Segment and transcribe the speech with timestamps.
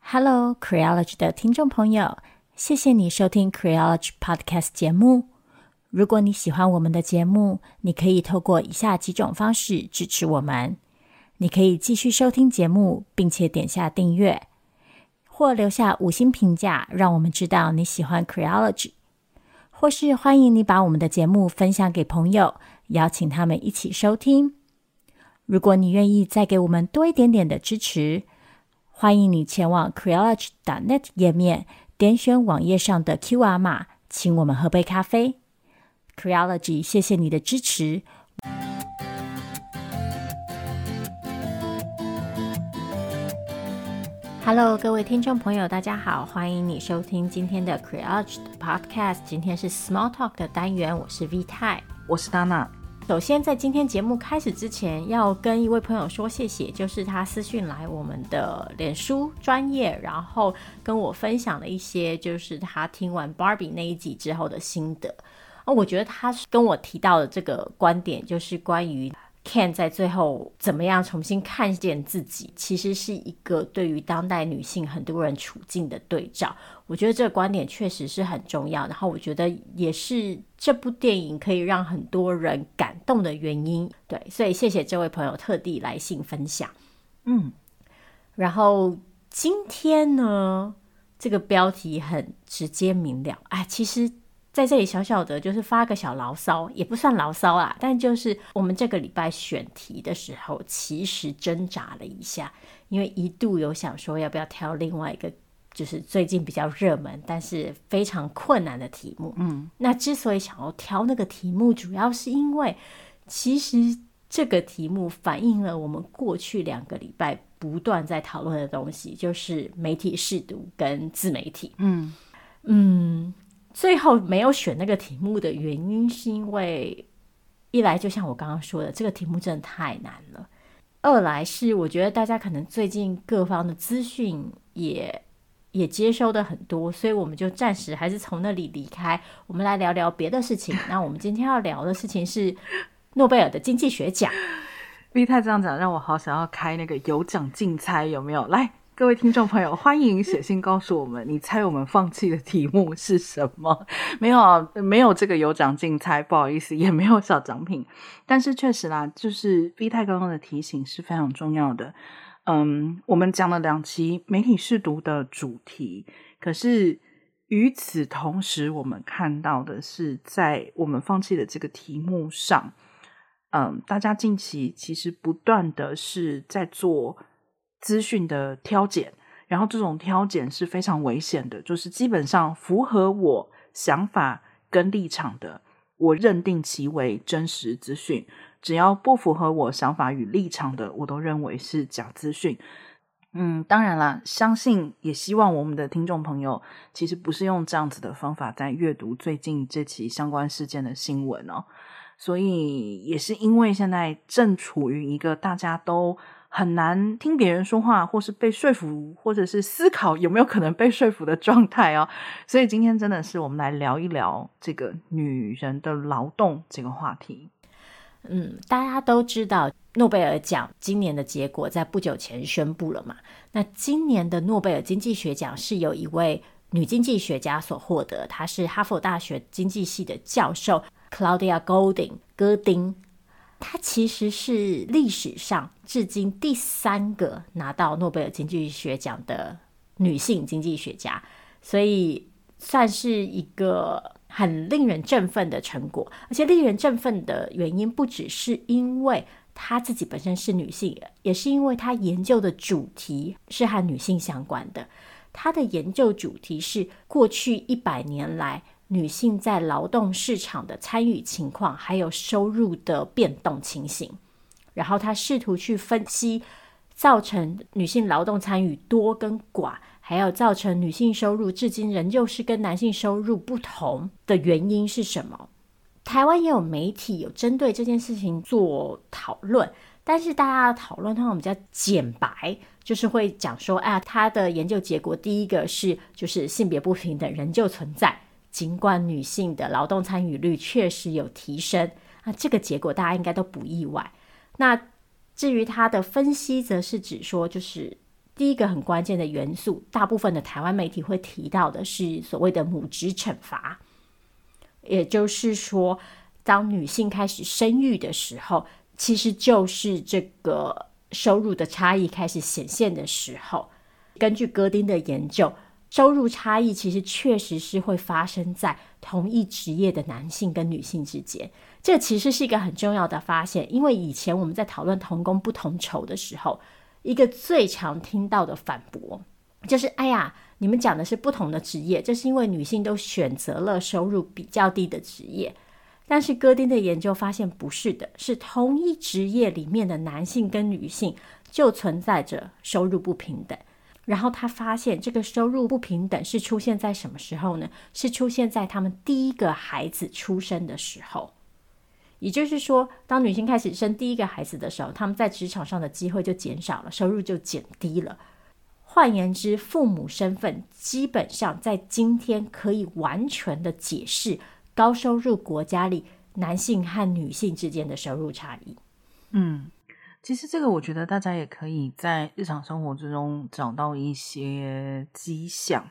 [0.00, 2.18] Hello, Creology 的听众朋友，
[2.56, 5.28] 谢谢你收听 Creology Podcast 节目。
[5.90, 10.76] 如果你喜欢我们的节目，你可以透过以下几种方式支持我们：
[11.36, 14.42] 你可以继续收听节目，并且点下订阅，
[15.28, 18.92] 或留下五星评价，让我们知道你喜欢 Creology。
[19.70, 22.56] 或是欢迎你把我们的节目分享给朋友，
[22.88, 24.54] 邀请他们一起收听。
[25.46, 28.24] 如果你愿意再给我们多一点点的支持，
[29.00, 31.64] 欢迎你前往 Creology.net 页面，
[31.96, 35.40] 点选网页上的 QR 码，请我们喝杯咖啡。
[36.14, 38.02] Creology，谢谢你的支持。
[44.44, 49.20] Hello，各位听众朋友，大家好，欢迎你收听今天的 Creology Podcast。
[49.24, 52.66] 今天是 Small Talk 的单元，我是 V 太，我是 Dana。
[53.10, 65.12] 首先，在今天节目开始之前，要跟一位朋友说谢谢，就是他私讯来我们的脸书专业，然后跟我分享了一些，就是他听完 Barbie 那一集之后的心得。
[65.64, 69.12] 哦，我觉得他跟我提到的这个观点，就是关于
[69.44, 76.54] Ken 在最后怎么样重新看见自己，其实是一个对于当代女性很多人处境的对照。
[76.90, 83.88] 我觉得这个观点确实是很重要，然后我觉得也是这部电影可以让很多人感动的原因。
[84.08, 86.68] 对，所以谢谢这位朋友特地来信分享。
[87.26, 87.52] 嗯，
[88.34, 88.96] 然后
[89.28, 90.74] 今天呢，
[91.16, 93.38] 这个标题很直接明了。
[93.50, 94.10] 哎，其实。
[94.52, 102.52] 在这里小小的就是发个小牢骚，也不算牢骚啦，但就是我们这个礼拜选题的时候，其实挣扎了一下，
[102.88, 105.32] 因为一度有想说要不要挑另外一个，
[105.72, 109.34] 就是最近比较热门，但是非常困难的题目。
[109.38, 112.76] 嗯，那之所以想要挑那个题目，主要是因为
[113.26, 113.76] 其实
[114.28, 121.74] 这个题目反映了我们过去两个礼拜不断在讨论的东西，就是媒体试读跟自媒体。
[121.78, 122.14] 嗯
[122.64, 123.34] 嗯。
[123.72, 127.06] 最后没有选那个题目的原因，是因为
[127.70, 130.44] 一来就像我刚刚说的，这个题目真的太难了；
[131.02, 135.22] 二来是我觉得大家可能最近各方的资讯也
[135.72, 140.76] 也接收的很多，所以我们就暂时还是从那里离开，我们来聊聊别的事情。
[140.88, 142.54] 那我们今天要聊的事情是
[143.14, 144.32] 诺贝尔的经济学奖。
[145.12, 148.46] V 太这样讲，让我好想要开那个有奖竞猜，有没有？
[148.46, 148.70] 来。
[148.94, 153.86] 各位听众朋友，欢迎写信告诉我们，你猜我们放弃的题目是什么？
[154.18, 157.86] 没有啊，没有这个有奖竞猜，不好意思，也没有小奖品。
[158.26, 161.94] 但是确实啦，就是 V 太刚刚的提醒是非常重要的。
[162.44, 166.06] 嗯，我们讲了两期媒体试读的主题，
[166.40, 166.98] 可是
[167.48, 172.72] 与此同时，我们看到的是，在我们放弃的这个题目上，
[173.50, 177.16] 嗯，大家近期其实不断的是在做。
[177.82, 179.14] 资讯的挑拣，
[179.48, 185.62] 然后这种挑拣是非常危险的，就是基本上符合我想法跟立场的，
[185.96, 188.26] 我认定其为真实资讯；
[188.60, 192.58] 只要不符合我想法与立场的，我都认为是假资讯。
[193.32, 196.60] 嗯，当然啦，相信也希望我们的听众朋友
[196.92, 201.64] 其实不是用这样子的方法在阅读最近这起相关事件的新闻哦，
[202.18, 206.16] 所以也是因为现在正处于一个大家都。
[206.52, 212.08] 很难听别人说话，或是被说服，或者是思考有没有可能被说服的状态哦。
[212.44, 217.52] 所以今天真的是我们来聊一聊这个女人的劳动这个话题。
[218.28, 223.16] 嗯，大家都知道诺贝尔奖今年的结果在不久前宣布了嘛？
[223.52, 232.94] 那今年的诺贝尔经济学奖是由一位女经济学家所获得，她是哈佛大学经济系的教授 Claudia Golding 戈丁。
[233.58, 239.58] 她其实是历史上至今第三个拿到诺贝尔经济学奖的
[239.96, 241.22] 女性经济学家，
[241.60, 242.28] 所以
[242.58, 246.10] 算是一个很令人振奋的成果。
[246.28, 254.88] 而且令人振奋的原因不只是因为她自己本身是女性，也是因为她研究的主题是和女性相关的。
[255.32, 264.10] 她的研究主题是过去一百年来，女性在劳动市场的参与情况，还有收入的变动情形，
[264.74, 266.42] 然后她试图去分析
[266.92, 269.74] 造成女性劳动参与多跟寡，
[270.10, 275.48] 还有造成女性收入至今仍旧是跟男性收入不同的原因是什么？
[276.02, 279.70] 台湾也有媒体有针对这件事情做讨论，
[280.02, 288.18] 但是大家的讨论通常比较简白，就是会讲说，啊，他的研究结果第一个是就是性别不平等仍旧存在。
[288.50, 291.88] 尽管女性的劳动参与率确实有提升，
[292.24, 294.12] 那这个结果大家应该都不意外。
[294.56, 294.88] 那
[295.36, 297.96] 至于他的分析，则是指说，就是
[298.40, 303.78] 第一个很关键的元素，大部分的台湾媒体会提到的是所谓的母职惩罚，
[304.80, 305.98] 也就是说，
[306.42, 308.64] 当女性开始生育的时候，
[308.96, 313.68] 其实就是这个收入的差异开始显现的时候。
[314.16, 315.52] 根据戈丁的研究，
[315.90, 321.50] 收入差异其实确实是会发生在同一职业的男性跟女性之间。
[321.82, 326.58] 这其实是一个很重要的发现，因为以前我们在讨论同工不同酬的时候，
[327.02, 329.22] 一个最常听到的反驳
[329.68, 335.54] 就是：“哎呀，你们讲的是不同的职业，这是因为女性都选择了收入比较低的职业。”
[336.08, 341.14] 但是戈丁的研究发现不是的，是同一职业里面的男性跟女性
[341.50, 343.56] 就存在着收入不平等。
[344.06, 347.70] 然后他发现这个收入不平等是出现在什么时候呢？
[347.94, 351.32] 是出现在他们第一个孩子出生的时候。
[352.20, 358.18] 也就是说，当女性开始生第一个孩子的时候，她们在职场上的机会就减少了，收入就减低了。
[358.82, 364.38] 换言之，父母身份基本上在今天可以完全的解释
[364.74, 368.76] 高收入国家里男性和女性之间的收入差异。
[369.30, 369.70] 嗯，
[370.22, 375.90] 其实这个我觉得大家也可以在日常生活之中找到一些迹象，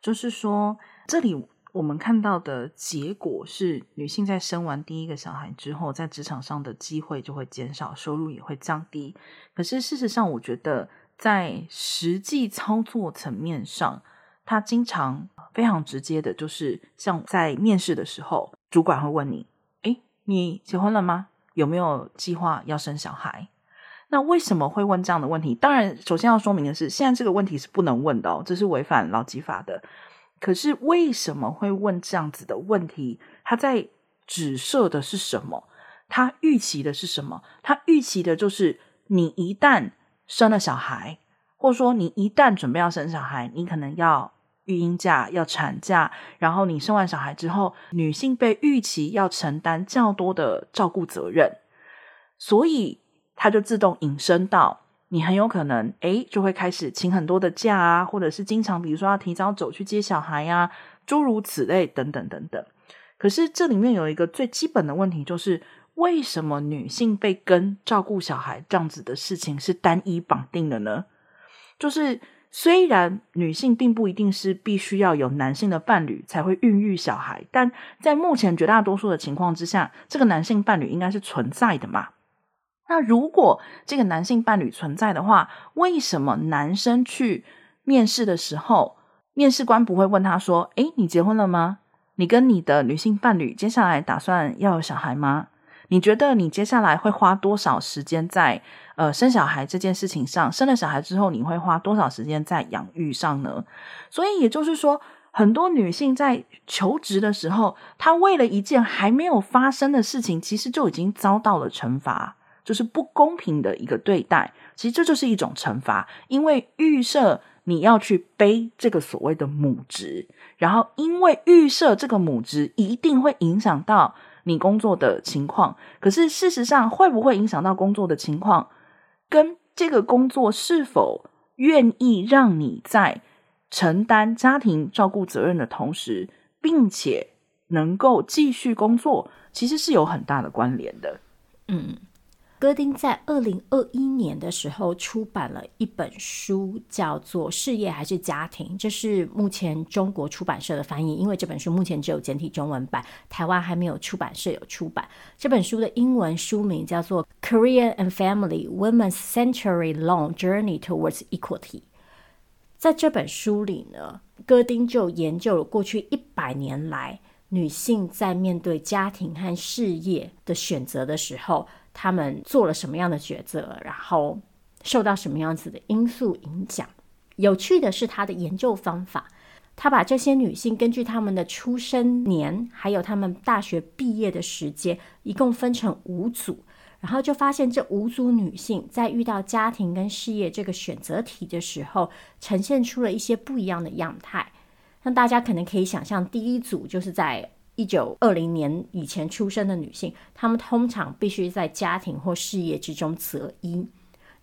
[0.00, 1.46] 就是说这里。
[1.76, 9.14] 我们看到的结果是，女性在生完第一个小孩之后，在职场上的机会就会减少，收入也会降低。
[9.54, 10.88] 可是事实上，我觉得
[11.18, 14.00] 在实际操作层面上，
[14.46, 19.46] 它经常非常直接的，就是像在面试的时候，主管会问你
[19.84, 21.28] ：“诶，你结婚了吗？
[21.52, 23.48] 有没有计划要生小孩？”
[24.08, 25.54] 那为什么会问这样的问题？
[25.54, 29.82] 当然，首先要说明的是，现在这个问题是不能问的哦，这是违反劳基法的。
[30.38, 33.18] 可是为什么会问这样子的问题？
[33.44, 33.88] 他在
[34.26, 35.64] 指涉的是什么？
[36.08, 37.42] 他预期的是什么？
[37.62, 39.92] 他预期的就是你一旦
[40.26, 41.18] 生了小孩，
[41.56, 44.32] 或者说你一旦准备要生小孩，你可能要
[44.64, 51.56] 育婴假、要产假，然后你生完小孩之后，女性被预期要承担较多的照顾责任，
[52.36, 53.00] 所以
[53.34, 54.85] 他就自动引申到。
[55.08, 60.70] 你很有可能，诶，就会开始请很多的假啊，或者是经常，比如说要提早走去接小孩呀，
[61.06, 62.64] 诸如此类，等等等等。
[63.16, 65.62] 可是这里面有一个最基本的问题，就是
[65.94, 71.04] 为什么女性被跟照顾小孩这样子的事情是单一绑定的呢？
[71.78, 72.20] 就是
[72.50, 77.70] 虽然女性并不一定是必须要有男性的伴侣才会孕育小孩，但
[78.00, 82.08] 在目前绝大多数的情况之下，这个男性伴侣应该是存在的嘛。
[82.88, 87.44] 那如果这个男性伴侣存在的话，为什么男生去
[87.84, 88.96] 面试的时候，
[89.34, 91.78] 面试官不会问他说：“诶，你结婚了吗？
[92.14, 95.48] 你跟你的女性伴侣接下来打算要有小孩吗？
[95.88, 98.62] 你觉得你接下来会花多少时间在
[98.96, 100.50] 呃生小孩这件事情上？
[100.50, 103.64] 生了小孩之后，你会花多少时间在养育上呢？”
[104.08, 105.00] 所以也就是说，
[105.32, 112.35] 很多女性在求职的时候，她为了一件还没有发生的事情，其实就已经遭到了惩罚。
[112.66, 120.26] 就是不公平的一个对待，其实这就是一种惩罚，因为预设你要去背这个所谓的母职，
[120.58, 128.68] 然后因为预设这个母职一定会影响到你工作的情况，可是事实上会不会影响到工作的情况，
[129.28, 131.24] 跟这个工作是否
[131.54, 133.20] 愿意让你在
[133.70, 136.28] 承担家庭照顾责任的同时，
[136.60, 137.28] 并且
[137.68, 141.20] 能够继续工作，其实是有很大的关联的，
[141.68, 141.96] 嗯。
[142.66, 151.14] 戈丁在二零二一年的时候出版了一本书，叫做《事业还是家庭》，这是目前中国出版社的翻译。
[151.14, 155.08] 因为这本书目前只有简体中文版，台湾还没有出版社有出版。
[155.38, 161.60] 这本书的英文书名叫做《Career and Family: Women's Century-Long Journey Towards Equality》。
[162.76, 167.20] 在这本书里呢，戈丁就研究了过去一百年来
[167.50, 171.68] 女性在面对家庭和事业的选择的时候。
[171.98, 174.38] 他们做了什么样的抉择，然后
[174.84, 176.86] 受到什么样子的因素影响？
[177.36, 179.28] 有趣的是，他的研究方法，
[179.74, 186.62] 他把这些女性根据他们的出生年，还有他们大学毕业的时间，一共分成五组，
[187.00, 192.10] 然后就发现这五组女性在遇到家庭跟事业这个选择题的时候，
[192.42, 194.52] 呈现出了一些不一样的样态。
[195.04, 197.52] 那大家可能可以想象，第一组就是在。
[197.76, 203.86] 一九二零年以前出生的女性，她们通常必须在家庭或事业之中择一。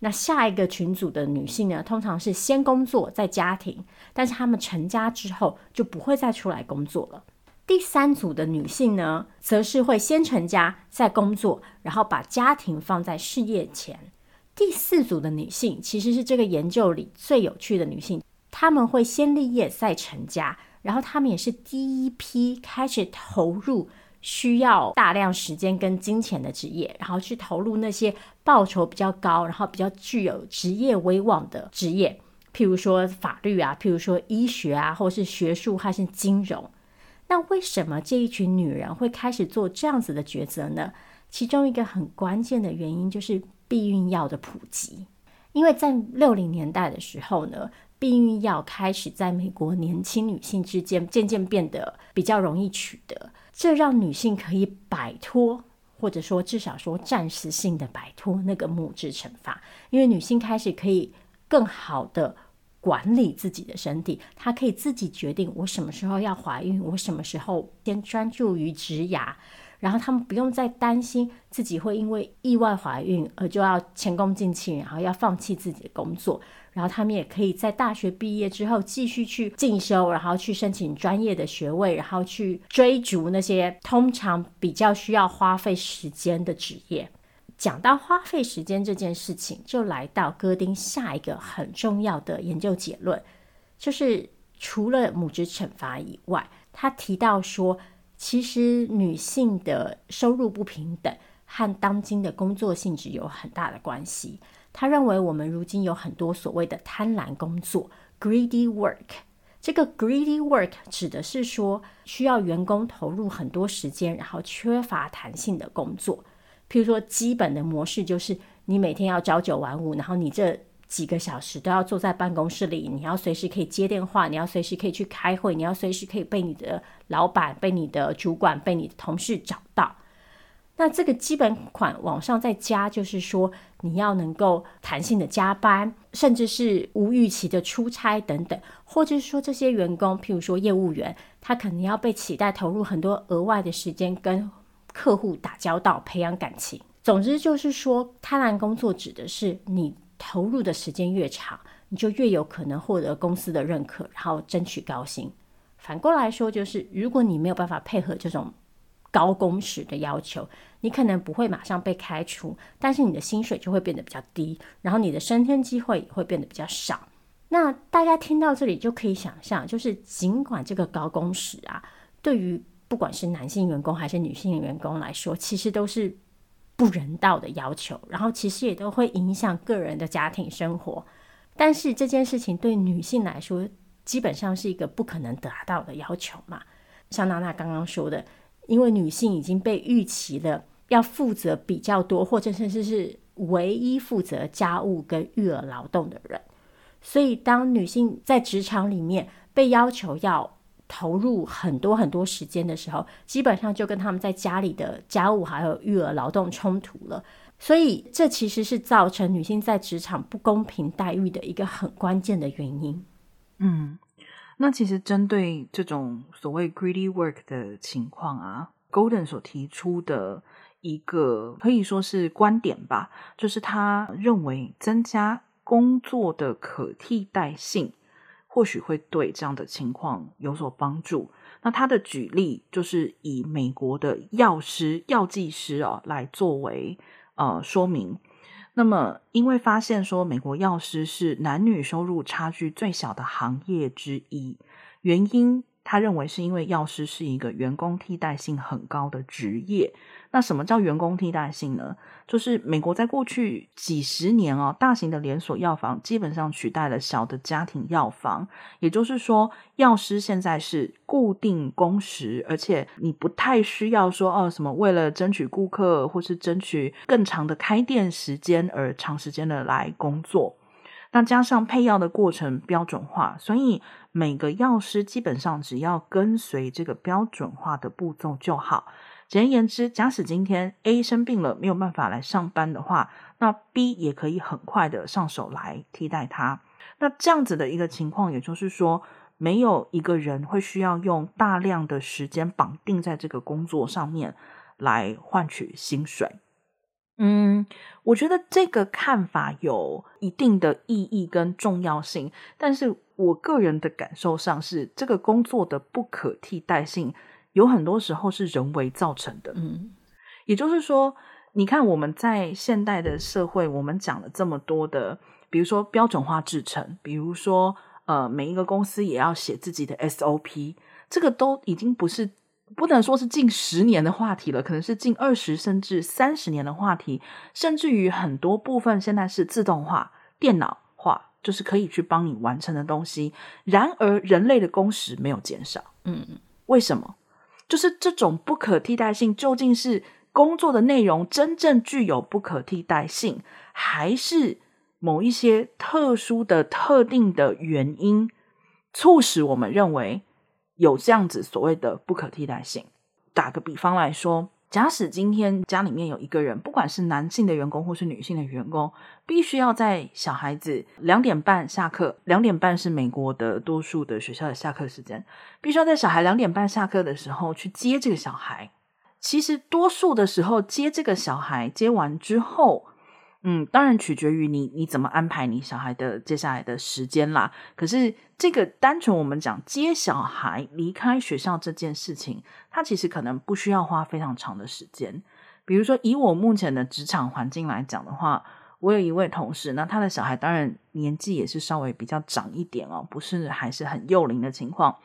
[0.00, 7.24] 那下一个群组的女性呢，通常是先工作再家庭，但是她们成家之后就不会再出来工作了。
[7.66, 13.98] 第三组的女性呢，则是会先成家再工作，然后把家庭放在事业前。
[14.54, 23.88] 第四组的女性其实是这个研究里最有趣的女性，她们会先立业再成家，然后他们也是第一批开始投入
[24.20, 28.14] 需要大量时间跟金钱的职业，然后去投入那些
[28.44, 32.20] 报酬比较高，然后比较具有职业威望的职业，
[32.54, 36.70] 譬如说法律啊，譬如说医学啊，或是学术还是金融。
[37.26, 40.92] 那为什么这一群女人会开始做这样子的抉择呢？
[41.28, 43.42] 其中一个很关键的原因就是。
[43.66, 45.06] 避孕药的普及，
[45.52, 55.62] 因为在六零年代的时候呢，避孕药开始在美国年轻女性之间渐渐变得比较容易取得，这让女性可以摆脱，
[55.98, 61.12] 或者说至少说暂时性的摆脱那个母职惩罚，因为女性开始可以
[61.48, 62.36] 更好的
[62.80, 69.36] 管理自己的身体，她可以自己决定我什么时候要怀孕，我什么时候先专注于职牙。
[69.80, 76.40] 然后他们不用再担心自己会因为意外怀孕而就要前功尽弃，然后要放弃自己的工作。
[76.74, 87.10] 然后他们也可以在大学毕业之后继续去进修，然后去申请专业的学位，然后去追逐那些通常比较需要花费时间的职业。
[87.56, 93.22] 讲到花费时间这件事情，就来到戈丁下一个很重要的研究结论，
[93.78, 94.28] 就是
[94.58, 97.78] 除了母职惩罚以外，他提到说。
[98.16, 101.12] 其实，女性的收入不平等
[101.44, 104.38] 和当今的工作性质有很大的关系。
[104.74, 107.90] 他认为，我们如今有很多所谓的贪婪工作
[108.20, 109.22] （greedy work）。
[109.62, 116.22] 这个 greedy work 指的是说，需要员工投入很多时间，然后缺乏弹性的工作。
[116.68, 120.60] 譬如说，基本的模式就是你每天要朝九晚五，然后你这。
[120.86, 129.96] 几个小时都要坐在办公室里，你要随时可以接电话，你要随时可以去开会，你要随时可以被你的老板、被你的主管、被你的同事找到。
[130.76, 133.50] 那这个基本款往上再加，就是说
[133.80, 144.50] 你要能够弹性的加班，甚至是无预期的出差等等，或者是说这些员工，譬如说业务员，他可能要被期待投入很多额外的时间跟
[144.92, 146.80] 客户打交道、培养感情。
[147.02, 149.94] 总之就是说，贪婪工作指的是你。
[150.16, 155.30] 投入的时间越长，你就越有可能获得公司的认可，然后争取高薪。
[155.76, 158.50] 反过来说，就是如果你没有办法配合这种
[159.14, 160.48] 高工时的要求，
[160.80, 167.06] 你可能不会马上被开除，但是你的薪水就会变得比较低，然后你的升迁机会也会变得比较少。
[167.50, 171.80] 那大家听到这里就可以想象，就是尽管这个高工时啊，
[172.20, 176.18] 对于不管是男性员工还是女性员工来说，其实都是。
[176.76, 181.06] 不人道的要求，然后其实也都会影响个人的家庭生活。
[181.54, 183.68] 但是这件事情对女性来说，
[184.04, 186.60] 基本上是一个不可能达到的要求嘛。
[187.10, 188.24] 像娜娜刚刚说的，
[188.66, 196.40] 因为女性已经被预期了要负责比较多，或者甚至是唯一负责家务跟育儿劳动的人，
[197.00, 207.24] 所以当女性在职场里面被要求要投入很多很多时间的时候，基本上就跟他们在家里的家务还有育儿劳动冲突了。
[207.58, 213.04] 所以这其实是造成女性在职场不公平待遇的一个很关键的原因。
[213.58, 213.96] 嗯，
[214.56, 220.42] 那其实针对这种所谓 greedy work 的情况啊，Golden 所提出的
[220.80, 227.92] 一个可以说是观点吧，就是他认为增加工作的可替代性。
[228.46, 231.28] 或许会对这样的情况有所帮助。
[231.62, 236.96] 那他的举例就是以美国的药师、药剂师哦来作为
[237.34, 238.16] 呃说明。
[238.76, 244.58] 那么，因为发现说美国药师是男女收入差距最小的行业之一，
[245.02, 249.94] 原因他认为是因为药师是一个员工替代性很高的职业。
[250.34, 251.96] 那什么叫员工替代性呢？
[252.26, 258.48] 就是美国在过去几十年哦，大型的连锁药房基本上取代了小的家庭药房。
[258.80, 270.56] 也就是说，药师现在是固定工时，而且你不太需要说哦什么为了争取顾客或是争取更长的开店时间而长时间的来工作。
[271.12, 278.86] 那加上配药的过程标准化，所以每个药师基本上只要跟随这个标准化的步骤就好。
[279.28, 286.60] 简而言之，假使今天 A 生病了，没有办法来上班的话，那 B 也可以很快的上手来替代他。
[286.98, 289.02] 那这样子的一个情况，也就是说，
[289.36, 294.36] 没有一个人会需要用大量的时间绑定在这个工作上面
[294.76, 296.30] 来换取薪水。
[297.16, 297.66] 嗯，
[298.02, 307.14] 我觉得这个看法有一定的意义跟重要性，但是我个人的感受上是，这个工作的不可替代性。
[307.54, 309.90] 有很多时候是人为造成的，嗯，
[310.44, 311.16] 也就是说，
[311.52, 315.18] 你看我们在现代的社会，我们讲了这么多的，
[315.48, 317.74] 比如说标准化制成，比如说
[318.06, 320.74] 呃，每一个公司也要写自己的 SOP，
[321.08, 322.28] 这个都已经不是
[322.76, 327.22] 不能说是近十年的话题了，可能是近二十甚至三十年的话题，
[327.54, 333.32] 甚至于很多部分现在是自动化、电脑化，就是可以去帮你完成的东西。
[333.62, 336.26] 然而，人类的工时没有减少，嗯，
[336.66, 337.14] 为什么？
[337.68, 340.02] 就是这种不可替代性究竟是？
[340.34, 343.40] 工作的内容真正具有不可替代性，
[343.72, 344.58] 还是
[344.98, 348.28] 某一些特殊的、特定的原因，
[348.92, 350.22] 促使我们认为
[350.74, 352.86] 有这样子所谓的不可替代性？
[353.32, 358.92] 打个比方来说，假使今天家里面有一个人，不管是男性的员工或是女性的员工，
[359.24, 365.24] 必须要在小孩子两点半下课，两点半是美国的多数的学校的下课时间，
[365.60, 368.72] 必须要在小孩两点半下课的时候去接这个小孩。
[369.20, 372.86] 其实多数的时候接这个小孩接完之后，
[373.46, 377.52] 嗯，当然取决于你你怎么安排你小孩的接下来的时间啦。
[377.76, 385.22] 可是这个单纯我们讲接小孩离开学校这件事情，它其实可能不需要花非常长的时间。
[385.66, 388.42] 比如说以我目前的职场环境来讲的话，
[388.80, 394.96] 我有一位同事，那他的小孩当然年纪也是稍微比较长一点哦，不是还是很幼龄的情况。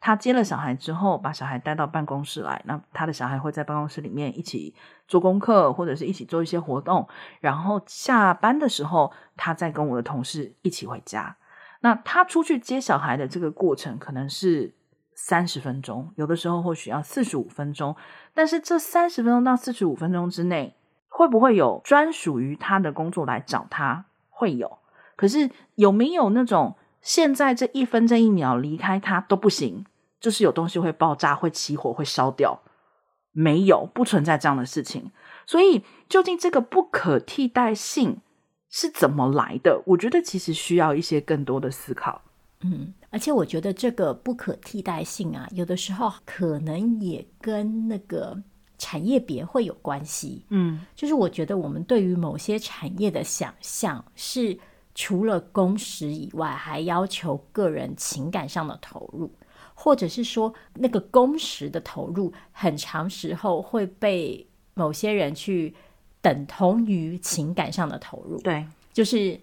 [0.00, 4.74] 他接了小孩之后，把小孩带到办公室来，那他的小孩会在办公室里面一起
[5.06, 7.06] 做功课，或者是一起做一些活动。
[7.40, 11.36] 然后下班的时候，他再跟我的同事一起回家。
[11.80, 14.74] 那他出去接小孩的这个过程可能是
[15.14, 17.94] 三十分钟，有的时候或许要四十五分钟。
[18.32, 20.76] 但是这三十分钟到四十五分钟之内，
[21.08, 24.06] 会不会有专属于他的工作来找他？
[24.30, 24.78] 会有。
[25.16, 29.84] 可是有没有那种现在这一分这一秒离开他都不行？
[30.20, 32.60] 就是有东西会爆炸、会起火、会烧掉，
[33.32, 35.10] 没有，不存在这样的事情。
[35.46, 38.20] 所以，究竟这个不可替代性
[38.68, 39.82] 是怎么来的？
[39.86, 42.22] 我觉得其实需要一些更多的思考。
[42.62, 48.40] 嗯，而且我觉得这个不可替代性啊，有的时候可能也跟那个
[48.76, 50.44] 产业别会有关系。
[50.50, 54.58] 嗯，就是我觉得我们对于某些产业的想象是，
[54.94, 59.32] 除了工时以外，还要求个人情感上的投入。
[59.82, 65.74] 或者是说，那个工时的投入，很长时候会被某些人去
[66.20, 68.38] 等同于情感上的投入。
[68.42, 69.40] 对，就是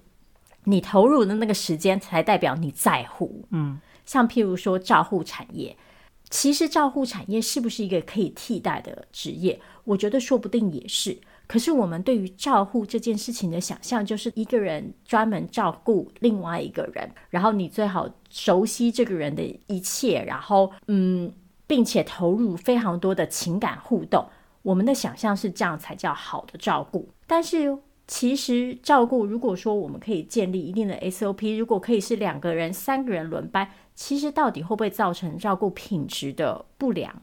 [0.65, 3.43] 你投入的那个时间，才代表你在乎。
[3.50, 5.76] 嗯，像譬如说照护产业，
[6.30, 9.60] 其实照护产业是不是一个可以替代的职业？
[9.86, 11.17] 我觉得说不定也是。
[11.48, 21.32] 可是我们对于照护这件事情的想象，就是一个人专门照顾另外一个人，然后你最好熟悉这个人的一切，然后嗯，
[21.66, 24.28] 并且投入非常多的情感互动。
[24.62, 27.08] 我们的想象是这样才叫好的照顾。
[27.26, 37.22] 但是其实照顾，如果说我们可以建立一定的 SOP，如果可以是两个人、三个人轮班，其实到底会不会造成照顾品质的不良？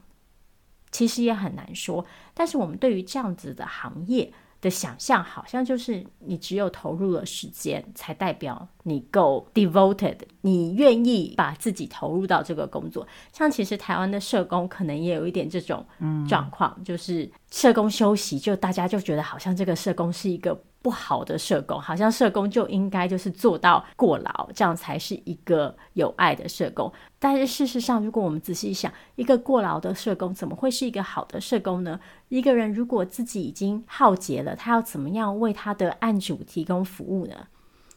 [0.91, 13.07] 其实也很难说，但是我们对于这样子的行业的想象，好像就是你只有投入了时间，才代表你够 devoted，你愿意把自己投入到这个工作。
[13.33, 15.83] 像其实台湾的社工可能也有一点这种
[16.27, 20.61] 状况，就是社工休息，就大家就觉得好像这个社工是一个。
[20.85, 26.93] 不好的社工，好像社工就应该就是做到过劳，这样才是一个有爱的社工。
[27.17, 31.99] 但是事实上，如果我们仔细想，一个过劳的社工怎么会是一个好的社工呢？
[32.29, 37.33] 一个人如果自己已经耗竭了，他要怎么样为他的案主提供服务呢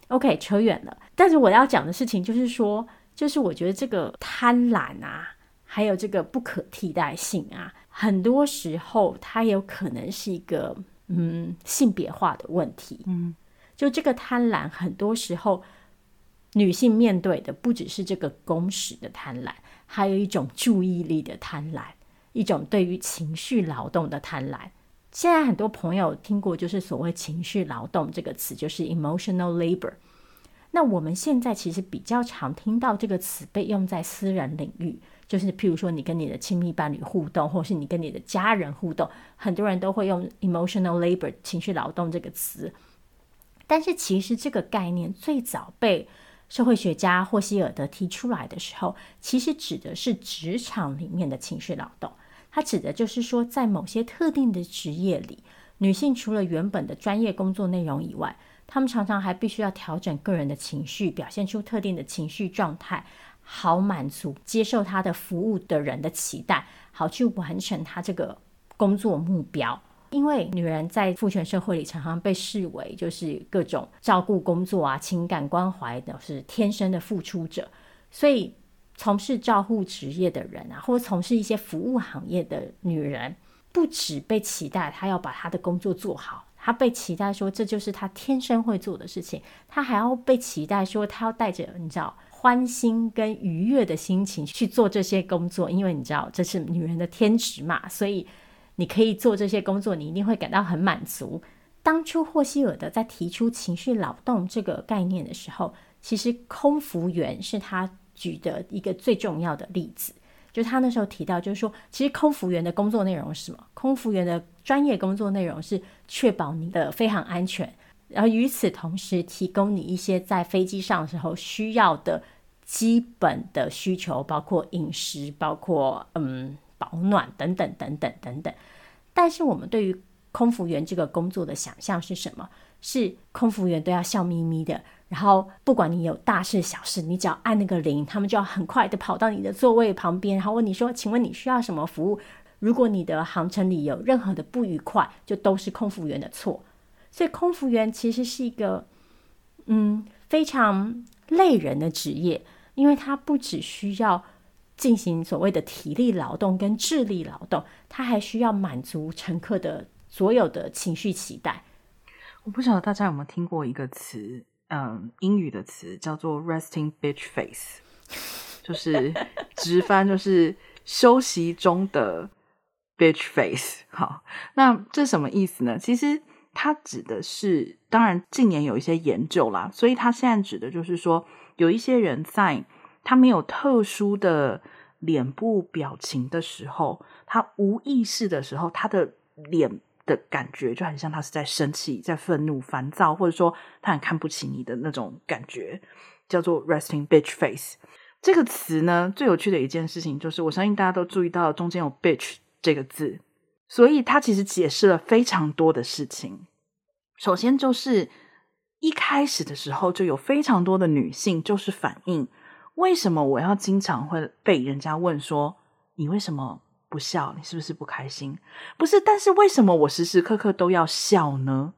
[0.07, 0.97] ？OK，扯远了。
[1.15, 5.29] 但是我要讲的事情就是说，就是我觉得这个贪婪啊，
[5.63, 10.75] 还有这个不可替代性啊，很多时候它有可能是一个。
[11.09, 13.35] 嗯，性别化的问题，嗯，
[13.77, 15.63] 就这个贪婪，很多时候
[16.53, 19.53] 女性面对的不只是这个工时的贪婪，
[19.87, 21.83] 还有一种注意力的贪婪，
[22.33, 24.59] 一种对于情绪劳动的贪婪。
[25.11, 29.95] 现在很多朋友听过，就是所谓情绪劳动这个词，就是 emotional labor。
[30.73, 34.99] 那我们现在其实比较常听到这个词被用在私人领域。
[35.29, 42.73] 就是譬如说，你跟你的亲密伴侣互动，或是你跟你的家人互动，很多人都会用 emotional labor 情绪劳动这个词。
[43.67, 46.09] 但是其实这个概念最早被
[46.49, 52.11] 社会学家霍希尔德提出来的时候，其实指的是职场里面的情绪劳动。
[52.51, 55.41] 它指的就是说，在某些特定的职业里，
[55.77, 58.35] 女性除了原本的专业工作内容以外，
[58.67, 63.05] 她们常常还必须要调整个人的情绪，表现出特定的情绪状态。
[63.51, 68.37] 好满足接受他的服务的人的期待，好去完成他这个
[68.77, 69.81] 工作目标。
[70.11, 77.67] 因为女人在父权社会里常常被视为就是各种照顾工作啊、情感关怀的是天生的付出者，
[78.11, 78.55] 所以
[78.97, 83.35] 从事照护职业的人啊，或从事一些服务行业的女人，
[83.73, 98.27] 不止被期待她要把她的工作做好，她被期待说这就是她天生会做的事情，她还要被期待说她要带着你知道欢欣跟愉悦的心情去做这些工作，因为你知道这是女人的天职嘛，所以。
[98.81, 101.43] 你可以做这些工作，你一定会感到很满足。
[101.83, 110.15] 当初霍希尔德在提出情绪劳动这个概念的时候，其实空服员是他举的一个最重要的例子。
[110.53, 113.59] 就他那时候提到，就是说，其实空服员的工作内容是什么？
[113.75, 117.75] 空服员的专业工作内容是确保你的飞航安全，
[118.09, 122.23] 然后与此同时提供你一些在飞机上的时候需要的
[122.65, 126.57] 基本的需求，包括饮食，包括嗯。
[126.81, 128.55] 保暖等等等等等等，
[129.13, 132.49] 但是我们对于空服员这个工作的想象是什么？
[132.81, 142.21] 是空服员都要笑眯眯的，然后不管你有大事小事，你只要按那个铃，他们就要很快的跑到你的座位旁边，然后问你说：“请问你需要什么服务？”
[142.61, 146.63] 如果你的航程里有任何的不愉快，就都是空服员的错。
[147.11, 148.87] 所以空服员其实是一个
[149.67, 152.45] 嗯非常累人的职业，
[152.75, 154.25] 因为他不只需要。
[154.79, 161.65] 进行所谓的体力劳动跟智力劳动，他还需要满足乘客的所有的情绪期待。
[162.45, 167.81] 我不晓得大家有没有听过一个词，嗯，英语的词叫做 “resting bitch face”，
[168.63, 169.13] 就是
[169.57, 172.31] 直翻就是休息中的
[172.97, 173.83] bitch face。
[173.89, 174.23] 好，
[174.55, 175.77] 那这什么意思呢？
[175.77, 176.23] 其实
[176.55, 182.65] 它指的是，当然近年有一些研究啦，所以它现在指的就是说，有一些人在。
[183.05, 184.61] 他没有特殊的
[184.99, 189.15] 脸部表情的时候，他无意识的时候，他的
[189.51, 195.81] 脸的感觉就很像他是在生气、在愤怒、烦躁，或者说他很看不起你的那种感觉，
[196.29, 197.77] 叫做 resting bitch face。
[198.21, 203.19] 这个词呢，最有趣的一件事情就是，我相信大家都注意到中间有 bitch 这个字，
[203.69, 206.47] 所以他其实解释了非常多的事情。
[207.17, 208.09] 首先就是
[208.81, 212.29] 一开始的时候，就有非常多的女性就是反映。
[212.77, 215.57] 为什么我要经常会被人家问说，
[215.97, 217.35] 你为什么不笑？
[217.37, 218.39] 你是不是不开心？
[218.77, 221.75] 不是，但是为什么我时时刻刻都要笑呢？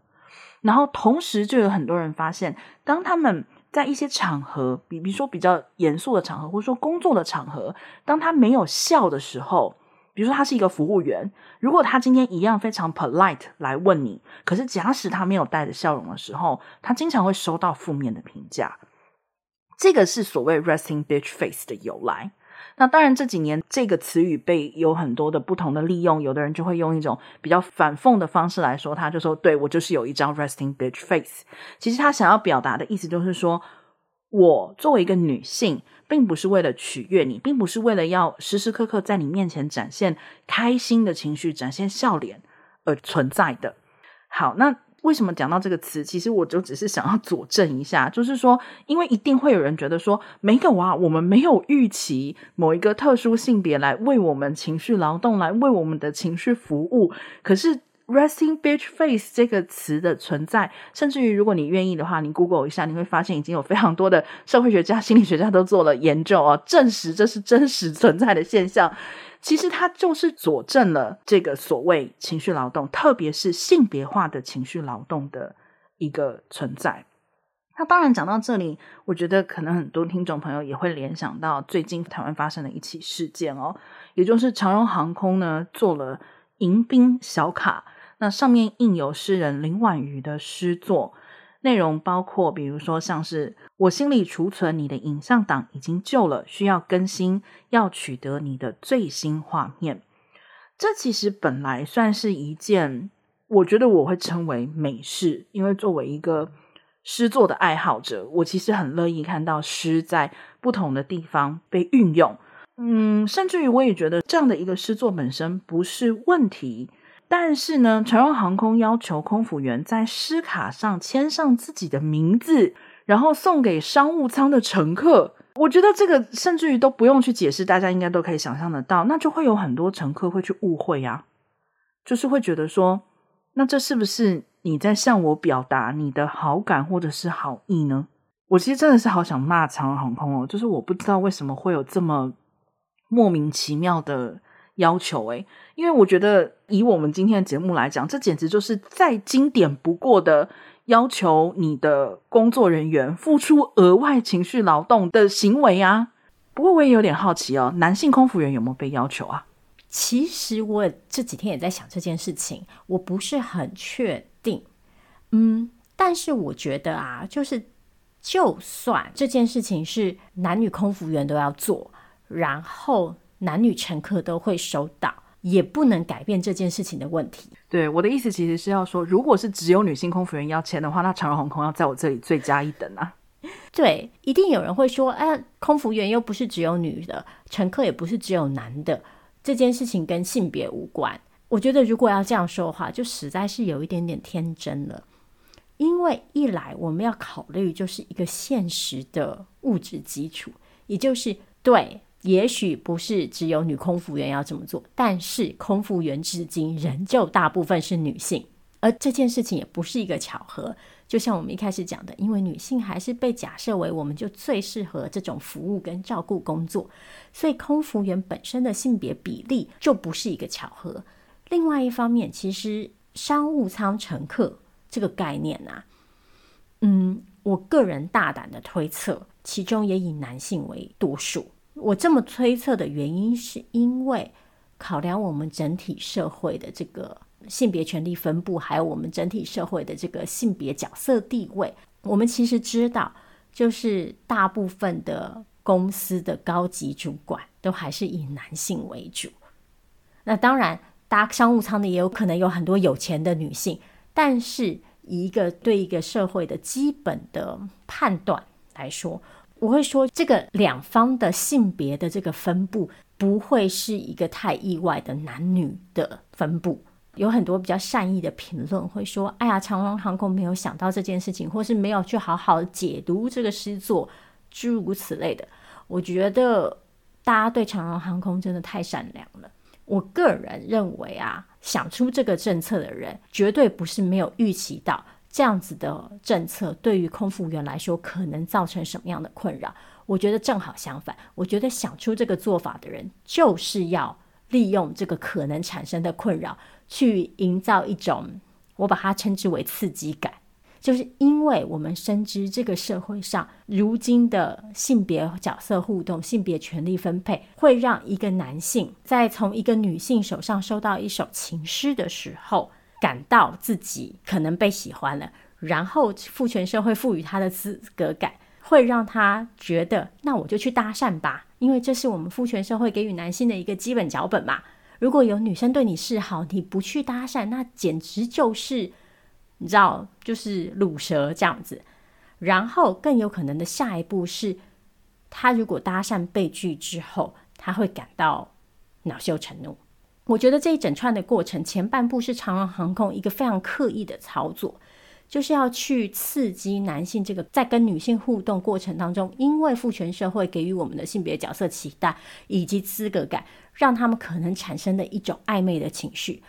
[0.61, 7.75] 然后同时就有很多人发现，当他们在一些场合，比比如说比较严肃的场合，或者说工作的场合，
[8.05, 9.75] 当他没有笑的时候，
[10.15, 18.79] 比如说他是一个服务员，如果他今天一样非常 polite 来问你，可是假使他没有带着笑容的时候，他经常会收到负面的评价。
[19.79, 22.33] 这个是所谓 resting bitch face 的由来。
[22.77, 31.45] 那当然这几年这个词语被有很多的不同的利用，有的人就会用一种比较反讽的方式来说，他就说：“对，我就是有一张 resting bitch face。”
[31.79, 33.61] 其实他想要表达的意思就是说，
[34.31, 40.17] 我作为一个女性，并不是为了取悦你，并不是为了要时时刻刻在你面前展现
[40.47, 42.43] 开心的情绪、展现笑脸
[42.85, 43.75] 而存在的。
[44.29, 44.77] 好，那。
[45.03, 46.05] 为什么讲到这个词？
[46.05, 57.11] 其实我就只是想要佐证一下，就是说，因为一定会有人觉得说，没有啊，我们没有预期某一个特殊性别来为我们情绪劳动，来为我们的情绪服务。
[57.43, 68.93] 可是 “resting bitch face” 这个词的存在，甚至于如果你愿意的话，你 Google 一下，你会发现已经有非常多的社会学家、心理学家都做了研究哦，证实这是真实存在的现象。
[69.41, 75.55] 其实它就是佐证了这个所谓情绪劳动，特别是性别化的情绪劳动的
[75.97, 77.07] 一个存在。
[77.79, 83.75] 那当然讲到这里，我觉得可能很多听众朋友也会联想到最近台湾发生的一起事件哦，
[84.13, 86.21] 也就是长荣航空呢做了
[86.59, 87.83] 迎宾小卡，
[88.21, 91.13] 那上面印有诗人林婉瑜的诗作。
[91.63, 100.01] 内容包括，比如说像是我心里储存你的影像档已经旧了，需要更新，要取得你的最新画面。
[100.79, 103.11] 这其实本来算是一件，
[103.49, 106.51] 我觉得我会称为美事，因为作为一个
[107.05, 112.39] 诗作的爱好者，我其实很乐意看到诗在不同的地方被运用。
[112.79, 116.89] 嗯，甚至于我也觉得这样的一个诗作本身不是问题。
[117.33, 125.37] 但是呢，长荣航空要求空服员在诗卡上签上自己的名字，然后送给商务舱的乘客。
[125.55, 131.25] 我觉得这个甚至于都不用去解释，大家应该都可以想象得到，那就会有很多乘客会去误会呀，
[132.05, 133.03] 就是会觉得说，
[133.55, 138.09] 那这是不是你在向我表达你的好感或者是好意呢？
[138.49, 142.33] 我其实真的是好想骂长荣航空哦，就是我不知道为什么会有这么
[143.09, 144.41] 莫名其妙的。
[144.81, 150.49] 要求诶，因为我觉得以我们今天的节目来讲，这简直就是再经典不过的
[150.87, 156.09] 要求你的工作人员付出额外情绪劳动的行为啊。
[156.53, 159.47] 不过我也有点好奇哦，男性空服员有没有被要求啊？
[159.89, 164.65] 其实我这几天也在想这件事情，我不是很确定。
[165.33, 167.71] 嗯，但是我觉得啊，就是
[168.21, 171.91] 就算这件事情是男女空服员都要做，
[172.29, 177.51] 然后男女乘客都会收到，也不能改变这件事情的问题。
[177.69, 183.15] 对，我的意思其实是要说，如果是只有女性空服员要签的话，那长荣航空要在我这里罪加一等啊。
[183.73, 189.03] 对，一定有人会说，哎，空服员又不是只有女的，乘客也不是只有男的，
[189.43, 191.21] 这件事情跟性别无关。
[191.49, 195.05] 我觉得如果要这样说的话，就实在是有一点点天真了。
[195.79, 200.51] 因为一来我们要考虑就是一个现实的物质基础，
[200.87, 208.45] 也就是对，也许不是只有女空服员要这么做，但是空服员至今仍旧大部分是女性，
[208.81, 210.77] 而这件事情也不是一个巧合。
[211.09, 216.89] 就像我们一开始讲的，因为女性还是被假设为我们就最适合这种服务跟照顾工作，
[217.33, 221.03] 所以空服员本身的性别比例就不是一个巧合。
[221.49, 224.59] 另外一方面，其实商务舱乘客。
[224.93, 225.87] 这个概念啊，
[226.81, 231.47] 嗯，我个人大胆的推测，其中也以男性为多数。
[231.81, 234.33] 我这么推测的原因，是因为
[234.79, 237.17] 考量我们整体社会的这个
[237.49, 241.75] 性别权利分布，还有我们整体社会的这个性别角色地位。
[242.03, 243.13] 我们其实知道，
[243.53, 249.29] 就是大部分的公司的高级主管都还是以男性为主。
[250.25, 253.79] 那当然，搭商务舱的也有可能有很多有钱的女性。
[254.13, 258.43] 但是，一个对一个社会的基本的判断
[258.75, 259.21] 来说，
[259.61, 266.83] 我会说，这个两方的性别的这个分布不会是一个太意外的男女的分布。
[267.17, 274.09] 有很多比较善意的评论会说：“哎呀，长荣航空没有想到这件事情，或是没有去好好解读这个诗作，
[274.51, 275.47] 诸如此类的。”
[275.87, 276.79] 我觉得
[277.23, 279.51] 大家对长荣航空真的太善良了。
[279.85, 281.47] 我个人认为啊。
[281.61, 289.73] 想出这个政策的人，绝对不是没有预期到这样子的政策对于空服员来说可能造成什么样的困扰。
[290.07, 298.41] 我觉得正好相反，我觉得想出这个做法的人，就是要利用这个可能产生的困扰，去营造一种，
[298.75, 300.33] 我把它称之为刺激感。
[300.81, 324.63] 就是因为我们深知这个社会上如今的性别角色互动、性别权力分配，会让一个男性在从一个女性手上收到一首情诗的时候，感到自己可能被喜欢了，然后父权社会赋予他的资格感，会让他觉得，那我就去搭讪吧，因为这是我们父权社会给予男性的一个基本脚本嘛。
[324.99, 328.93] 如果有女生对你示好，你不去搭讪，那简直就是。
[329.63, 331.83] 你知道，就是鲁蛇这样子，
[332.39, 334.57] 然后更有可能的下一步是，
[335.29, 338.55] 他如果搭讪被拒之后，他会感到
[339.03, 339.77] 恼羞成怒。
[340.31, 344.81] 我觉得这一整串的过程，前半部是长荣航空一个非常刻意的操作，
[345.29, 352.17] 就是要去刺激男性这个在跟女性互动过程当中，因为父权社会给予我们的性别角色期待
[352.47, 356.41] 以及资格感，让他们可能产生的一种暧昧的情绪，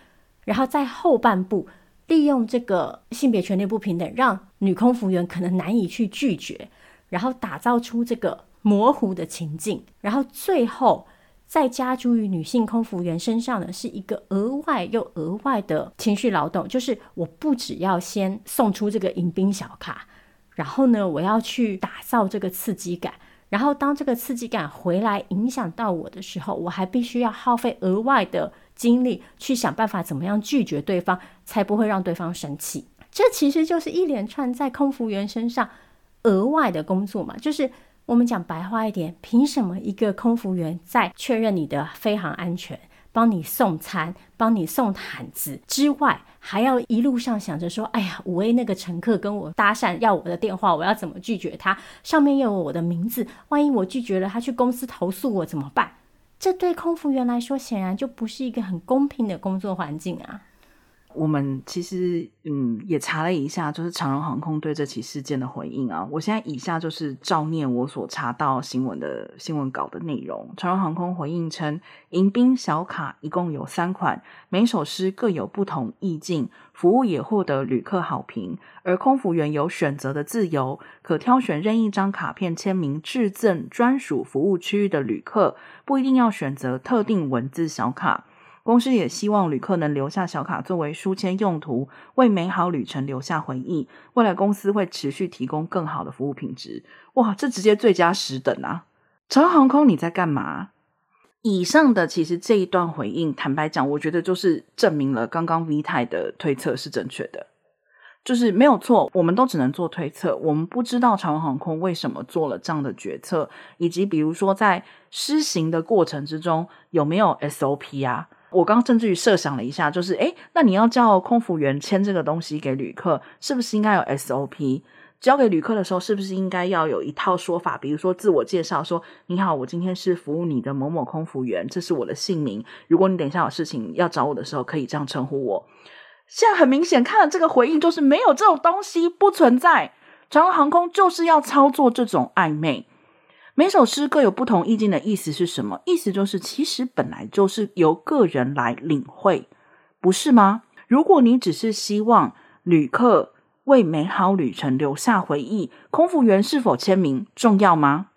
[0.45, 1.67] 然后在后半部。
[2.07, 6.67] 利用这个性别权利不平等，让女空服员可能难以去拒绝，
[7.07, 11.07] 然后打造出这个模糊的情境，然后最后
[11.51, 20.07] 再加诸于女性空服员身上的是一个额外又额外的情绪劳动，就是我不只要先送出这个迎宾小卡，
[20.55, 23.15] 然后呢，我要去打造这个刺激感，
[23.49, 28.53] 然后当这个刺激感回来影响到我的时候，我还必须要耗费额外的。
[28.73, 32.87] 精力去想办法怎么样拒绝对方，才不会让对方生气。
[33.11, 35.69] 这其实就是一连串在空服员身上
[36.23, 37.37] 额外的工作嘛。
[37.37, 37.69] 就是
[38.11, 42.77] 我们讲白话一点，凭什么一个空服员在确认你的飞行安全、
[43.13, 51.77] 帮你送餐、帮你送毯子之外，还要一路上想着说：“哎呀，五 A 那个乘客跟我搭讪要我的电话，我要怎么拒绝他？
[52.03, 55.93] 上面又有我的名字，万一我拒绝了，他去公司投诉我怎么办？”
[56.37, 60.41] 这对空服员来说，显然就不是一个很公平的工作环境啊！
[61.13, 66.07] 我们其实嗯也查了一下，就是长荣航空对这起事件的回应啊。
[66.11, 70.49] 我现在以下就是照念我所查到新闻的新闻稿的内容。
[70.57, 78.57] 长荣航空回应称，迎宾小卡一共有三款，每首诗各有不同意境，服务也获得旅客好评。
[78.83, 88.25] 而空服员有选择的自由，可挑选任意一张卡片签名致赠专属服务区域的旅客，不一定要选择特定文字小卡。
[88.63, 93.87] 公司也希望旅客能留下小卡作为书签用途，为美好旅程留下回忆。
[94.13, 96.83] 未来公司会持续提供更好的服务品质。
[97.13, 98.85] 哇，这直接最佳十等啊！
[99.27, 100.69] 长荣航空你在干嘛？
[101.41, 107.47] 以上的其实这一段回应，坦白讲，我觉得就是证明了刚刚 V 泰的推测是正确的，
[108.23, 109.09] 就是没有错。
[109.13, 118.29] 我们都只能做推测，我们不知道长荣航空为什么做了这样的决策，以及比如说在施行的过程之中有没有 SOP 啊？
[118.51, 124.81] 我刚甚至于设想了一下，就是诶，那你要叫空服员签这个东西给旅客，是不是应该有 SOP？
[125.19, 127.77] 交给旅客的时候，是不是应该要有一套说法？
[127.77, 132.65] 比如说自我介绍，说你好，我今天是服务你的某某空服员，这是我的姓名。
[132.87, 135.65] 如果你等一下有事情要找我的时候，可以这样称呼我。
[136.25, 139.93] 现在很明显看了这个回应，就是没有这种东西，不存在。
[140.29, 142.87] 长荣航空就是要操作这种暧昧。
[143.61, 145.83] 每首诗各有不同意境的意思是什么？
[145.85, 149.47] 意思就是，其实本来就是由个人来领会，
[149.99, 150.63] 不是吗？
[150.87, 153.33] 如果你只是希望旅客
[153.65, 158.07] 为美好旅程留下回忆，空服员是否签名重要吗？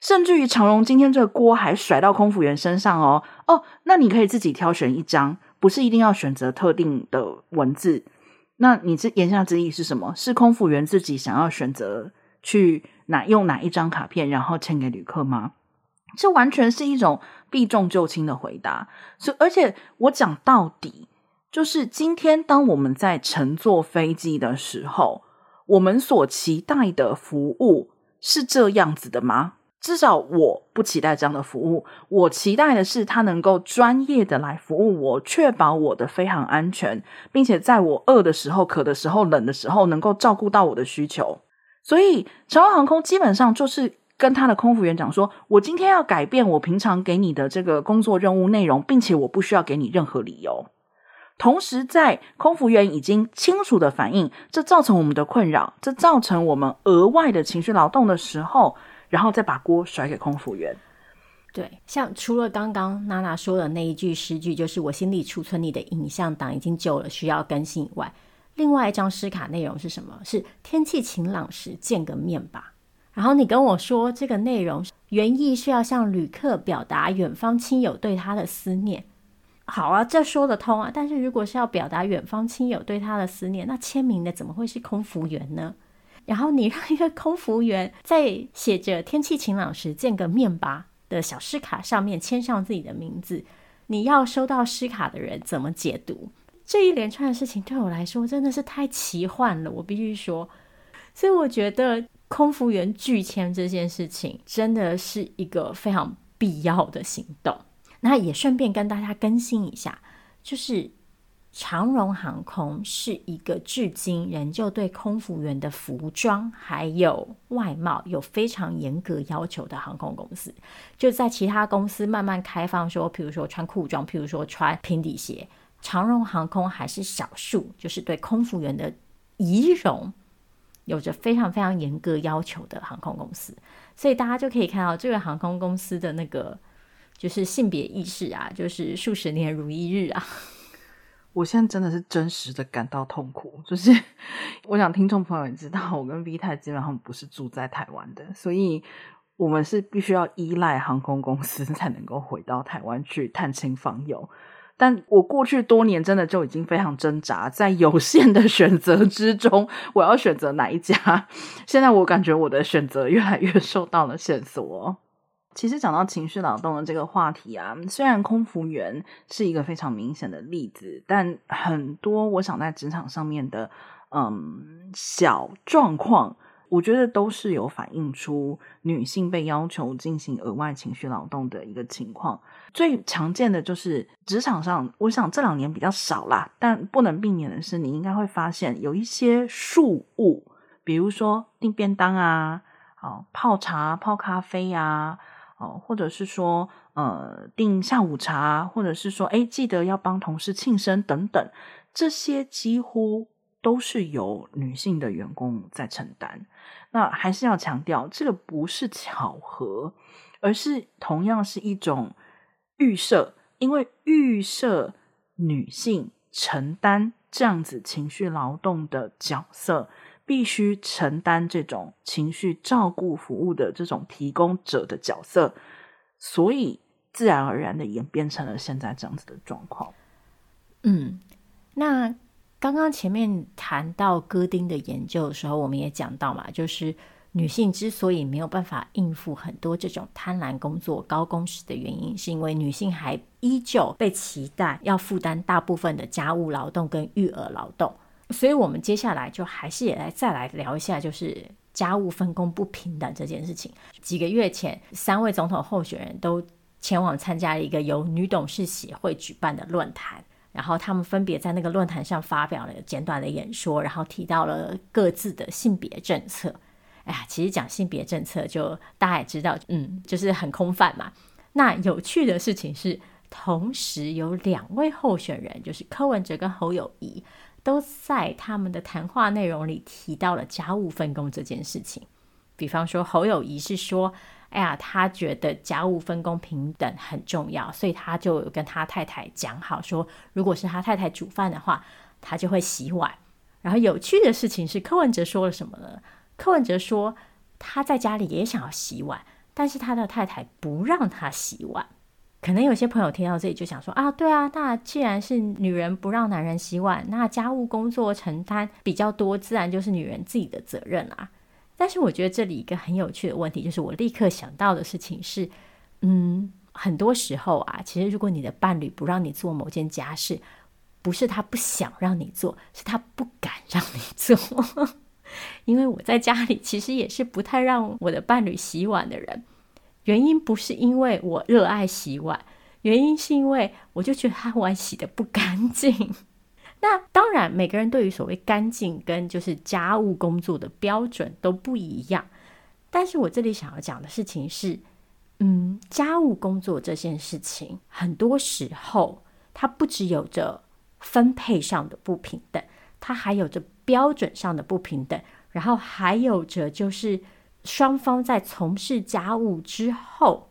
[0.00, 8.02] 甚至于长荣今天这个锅还甩到空服员身上哦哦，那你可以自己挑选一张，不是一定要选择特定的文字。
[8.56, 10.14] 那你这言下之意是什么？
[10.16, 12.82] 是空服员自己想要选择去。
[13.06, 15.52] 哪用哪一张卡片，然后签给旅客吗？
[16.16, 18.88] 这完全是一种避重就轻的回答。
[19.18, 21.08] 所以，而且我讲到底，
[21.50, 25.22] 就是今天当我们在乘坐飞机的时候，
[25.66, 27.90] 我们所期待的服务
[28.20, 29.54] 是这样子的吗？
[29.80, 31.84] 至少我不期待这样的服务。
[32.08, 41.40] 我期待的是他能够专业的来服务我，确保我的飞行安全，并且在我饿的时候、渴的时候、冷的时候，能够照顾到我的需求。
[41.84, 50.64] 所以，长荣航空基本上就是跟他的空服员讲说：“我今天要改变我平常给你的这个工作任务内容，并且我不需要给你任何理由。”
[51.36, 58.76] 同时，在空服员已经清楚的反映这造成我们的困扰，这造成我们额外的情绪劳动的时候，
[59.10, 60.74] 然后再把锅甩给空服员。
[61.52, 68.10] 对，像除了刚刚娜娜说的那一句诗句，就是“我心里储存你的影像档已经旧了，需要更新”以外。
[68.54, 70.20] 另外一张诗卡内容是什么？
[70.24, 72.74] 是天气晴朗时见个面吧。
[73.12, 79.04] 然后你跟我说这个内容原意是要向旅客表达远方亲友对他的思念。
[79.66, 80.90] 好啊，这说得通啊。
[80.92, 85.74] 但是如果是要表达远方亲友对他的思念，那签名的怎么会是空服员呢？
[86.26, 93.44] 然后你让一个空服员在写着天气晴朗时见个面吧的小诗卡上面签上自己的名字，
[93.88, 96.30] 你要收到诗卡的人怎么解读？
[96.64, 100.48] 这一连串的事情对我来说真的是太奇幻了，我必须说。
[101.14, 107.56] 所以我觉得空服员拒签这件事情真的是一个非常必要的行动。
[108.00, 110.00] 那也顺便跟大家更新一下，
[110.42, 110.90] 就是
[111.52, 120.52] 长荣航空是一个至今仍旧对空服员的服装还有外貌有非常严格要求的航空公司。
[120.98, 125.46] 就在其他公司慢慢开放说，譬如说穿裤装，譬如说穿平底鞋。
[125.84, 128.90] 长荣航空还是少数，就是对空服员的
[129.36, 130.10] 仪容
[130.86, 133.54] 有着非常非常严格要求的航空公司，
[133.94, 136.58] 所以大家就可以看到这个航空公司的那个
[137.18, 140.24] 就是性别意识啊，就是数十年如一日啊。
[141.34, 143.90] 我现在真的是真实的感到痛苦，就是
[144.66, 148.82] 我想听众朋友也知道，我跟 V 太基本上不是住在台湾的，所以
[149.36, 154.26] 我们是必须要依赖航空公司才能够回到台湾去探亲访友。
[154.76, 160.94] 但我过去多年真的就已经非常挣扎，在有限的选择之中，我要选择哪一家？
[161.66, 164.96] 现在我感觉我的选择越来越受到了限缩。
[165.54, 173.70] 其实讲到情绪劳动的这个话题啊，虽然空服员是一个非常明显的例子，但很多我想在职场上面的
[174.10, 176.36] 嗯小状况。
[176.74, 182.40] 我觉得都是有反映出女性被要求进行额外情绪劳动的一个情况。
[182.72, 190.50] 最常见的就是职场上，我想这两年比较少啦，但不能避免的是，你应该会发现有一些庶务，
[190.82, 192.62] 比如说订便当啊，
[193.00, 195.16] 哦，泡茶、泡咖啡啊，
[195.58, 201.48] 哦，或者是说呃订下午茶，或者是说诶记得要帮同事庆生等等。
[201.92, 203.28] 这些几乎
[203.64, 206.44] 都是由女性的员工在承担。
[206.90, 209.94] 那还是要强调，这个不是巧合，
[210.40, 212.14] 而是同样是一种
[212.76, 214.92] 预设，因为预设
[215.36, 219.88] 女性承担这样子情绪劳动的角色，
[220.26, 225.54] 必须承担这种情绪照顾服务的这种提供者的角色，
[226.18, 226.80] 所以
[227.14, 229.94] 自然而然的演变成了现在这样子的状况。
[230.82, 231.18] 嗯，
[231.72, 232.14] 那
[232.64, 236.96] 刚刚前面谈到戈丁的研究的时候，我们也讲到嘛，就是
[237.32, 247.94] 女性之所以没有办法应付很多这种贪婪工作、高工时的原因，是因为女性还依旧被期待要负担大部分的家务劳动跟育儿劳动。
[248.30, 253.70] 所以，我们接下来就还是也来再来聊一下，就是家务分工不平等这件事情。
[254.00, 256.42] 几个月前，三位总统候选人都
[256.80, 260.24] 前往参加了一个由女董事协会举办的论坛。
[260.54, 266.54] 然后他们分别在那个论坛上发表了简短的演说，然后提到了各自的性别政策。
[267.02, 271.12] 哎呀，其实讲性别政策就大家也知道，嗯，就是很空泛嘛。
[271.54, 277.24] 那有趣的事情是，同时有两位候选人，就是柯文哲跟侯友谊，
[277.64, 282.04] 都在他们的谈话内容里提到了家务分工这件事情。
[282.54, 284.14] 比方说，侯友谊是说。
[284.54, 291.84] 哎呀，他觉得家务分工平等很重要，所以他就跟他太太讲好说，如果是他太太煮饭的话，
[292.20, 293.12] 他就会洗碗。
[293.62, 296.00] 然后有趣的事情是，柯文哲说了什么呢？
[296.36, 297.16] 柯文哲说
[297.58, 301.86] 他在家里也想要洗碗，但是他的太太不让他洗碗。
[302.40, 311.30] 可能有些朋友听到这里就想说啊，对啊，那既然是女人不让男人洗碗，那家务工作承担比较多，自然就是女人自己的责任啊。
[311.76, 315.48] 但是我觉得这里一个很有趣的问题，就是我立刻想到的事情是，
[316.02, 320.40] 嗯，很多时候啊，其实如果你的伴侣不让你做某件家事，
[321.02, 324.38] 不是他不想让你做，是他不敢让你做。
[325.64, 329.44] 因为我在家里其实也是不太让我的伴侣洗碗的人，
[330.04, 332.44] 原因不是因为我热爱洗碗，
[332.82, 336.14] 原因是因为我就觉得他碗洗得不干净。
[336.86, 342.26] 那当然，每个人对于所谓干净跟就是家务工作的标准都不一样。
[342.90, 344.78] 但是我这里想要讲的事情是，
[345.38, 349.24] 嗯，家务工作这件事情，很多时候
[349.54, 350.62] 它不只有着
[351.00, 352.62] 分配上的不平等，
[353.00, 355.18] 它还有着标准上的不平等，
[355.52, 357.18] 然后还有着就是
[357.64, 360.50] 双方在从事家务之后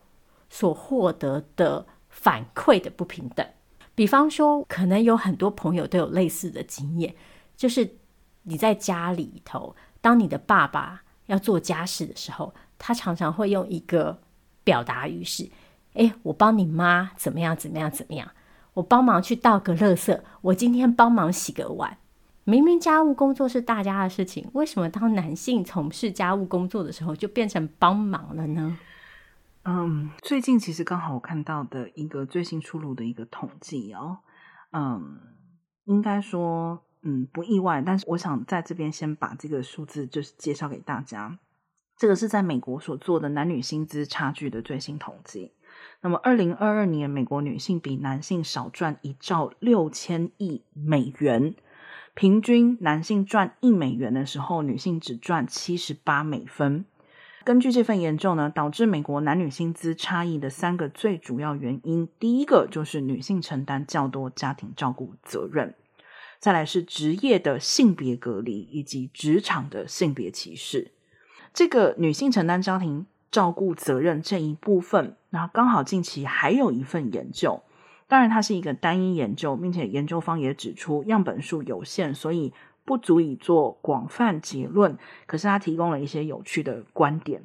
[0.50, 3.46] 所获得的反馈的不平等。
[3.94, 7.14] 比方说，可能有很多朋友都有类似的经验，
[7.56, 7.96] 就是
[8.42, 14.18] 你在家里头，当你的爸爸要做家事的时候，他常常会用一个
[14.64, 15.48] 表达语是
[15.94, 18.28] ：“哎，我帮你妈怎么样，怎么样，怎么样？
[18.74, 21.96] 我帮忙去倒个垃圾，我今天帮忙洗个碗。
[22.42, 28.76] 明明家务工作是大家的事情，为什么当男性从事家务工作的时候，就变成帮忙了呢？”
[29.66, 34.18] 嗯，最近其实刚好我看到的一个最新出炉的一个统计哦，
[34.72, 35.18] 嗯，
[35.84, 41.38] 应该说，嗯，不意外，但是我想在这边先把这个数字就是介绍给大家。
[41.96, 45.52] 这个是在美国所做的男女薪资差距的最新统计。
[46.02, 51.54] 那么，二零二二年，美国女性比男性少赚一兆六千亿美元，
[52.14, 56.84] 平均男性赚一美元的时候，女性只赚七十八美分。
[57.44, 65.74] 根据这份研究呢，导致美国男女薪资差异的三个最主要原因，第一个就是女性承担较多家庭照顾责任，
[66.38, 70.92] 再来是职业的性别隔离以及职场的性别歧视。
[71.52, 77.62] 这个女性承担家庭照顾责任这一部分，那刚好近期还有一份研究，
[78.08, 82.54] 当然它是一个单一研究，并且研究方也指出样本数有限，所以。
[82.84, 87.42] 不足以做广泛结论，可是他提供了一些有趣的观点。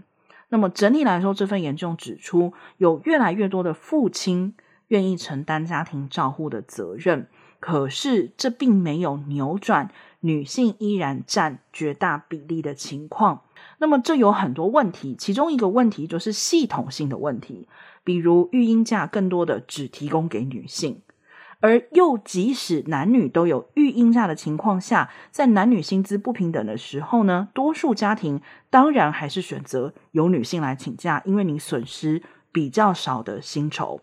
[0.50, 4.56] 那么整体来说，这份研究指出，有越来越多的父亲
[4.88, 7.28] 愿意承担家庭照护的责任，
[7.60, 13.42] 可是这并没有扭转女性依然占绝大比例的情况。
[13.78, 17.68] 那么这有很多问题，其中一个问题就是系统性的问题，
[18.04, 21.02] 比如育婴假更多的只提供给女性。
[21.62, 34.00] 而又，即使男女都有育婴假的情况下，在男女薪资不平等的时候呢，多数家庭当然还是选择由女性来请假，因为你损失比较少的薪酬。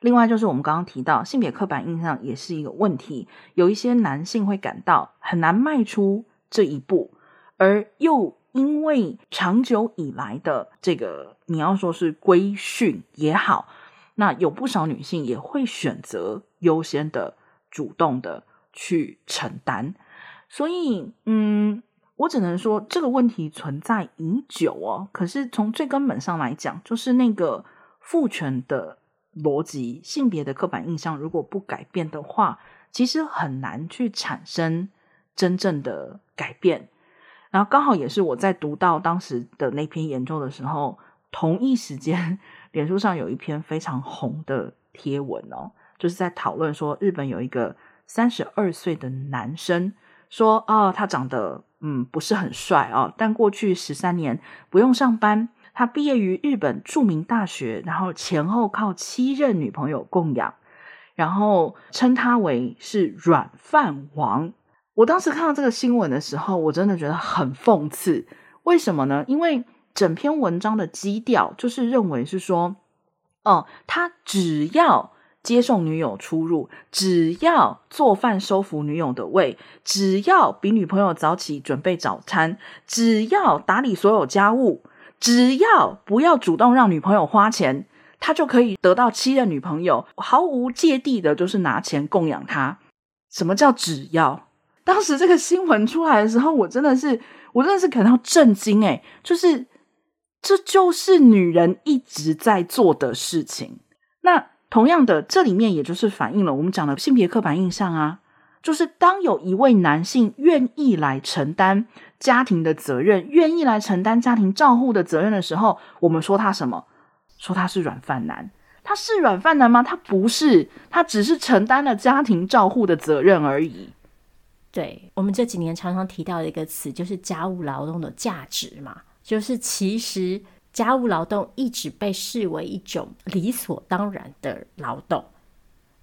[0.00, 7.14] 另外，就是我们刚刚提到性别刻板印象也是一个问题，有一些男性会感到很难迈出这一步，
[7.56, 13.66] 而又因为长久以来的这个，你要说是规训也好。
[14.16, 17.36] 那有不少女性也会选择优先的、
[17.70, 19.94] 主动的去承担。
[20.48, 21.82] 所以，嗯，
[22.16, 25.08] 我只能说这个问题存在已久哦。
[25.10, 27.64] 可是从最根本上来讲，就是那个
[27.98, 28.98] 父权的
[29.34, 32.60] 逻辑、性别的刻板印象，如果不改变的话，
[32.92, 34.88] 其实很难去产生
[35.34, 36.88] 真正的改变。
[37.50, 40.98] 然后刚好也是我在读到当时的那篇研究的时候，
[41.32, 42.38] 同一时间，
[42.74, 49.94] 脸书上有一篇非常红的贴文哦，就是在讨论说，日本有一个三十二岁的男生。
[50.30, 60.54] 说哦，他长得嗯不是很帅哦，但过去十三年不用上班，他毕业于日本著名大学，然后前后靠七任女朋友供养，
[61.14, 64.52] 然后称他为是软饭王。
[64.94, 68.26] 我当时看到这个新闻的时候，我真的觉得很讽刺。
[68.64, 69.24] 为什么呢？
[69.28, 69.62] 因为
[69.94, 72.76] 整篇文章的基调就是认为是说，
[73.44, 75.12] 哦，他只要。
[75.44, 84.82] 接送女友出入，只要做饭收服女友的胃，只要比女朋友早起准备早餐，只要打理所有家务，
[85.20, 87.84] 只要不要主动让女朋友花钱，
[88.18, 92.78] 他就可以得到七任女朋友，毫无芥蒂的，就是拿钱供养她。
[93.30, 94.48] 什么叫只要？
[94.82, 97.20] 当时这个新闻出来的时候，我真的是，
[97.52, 98.82] 我真的是感到震惊。
[98.82, 99.66] 诶，就是
[100.44, 103.80] 这就是女人一直在做的事情。
[104.20, 104.50] 那。
[104.70, 108.18] 同样的，这里面也就是反映了我们讲的性别刻板印象啊，
[108.60, 111.86] 就是当有一位男性愿意来承担
[112.18, 116.86] 家庭的责任，愿意来承担家庭照护的责任的时候，我们说他什么？
[117.38, 118.50] 说他是软饭男。
[118.82, 119.80] 他是软饭男吗？
[119.80, 123.90] 他不是，他只是承担了家庭照护的责任而已。
[124.72, 130.40] 对，我们这几年常常提到的一个词，就是家务劳动的价值嘛，就是其实。
[130.74, 135.24] 家务劳动一直被视为一种理所当然的劳动，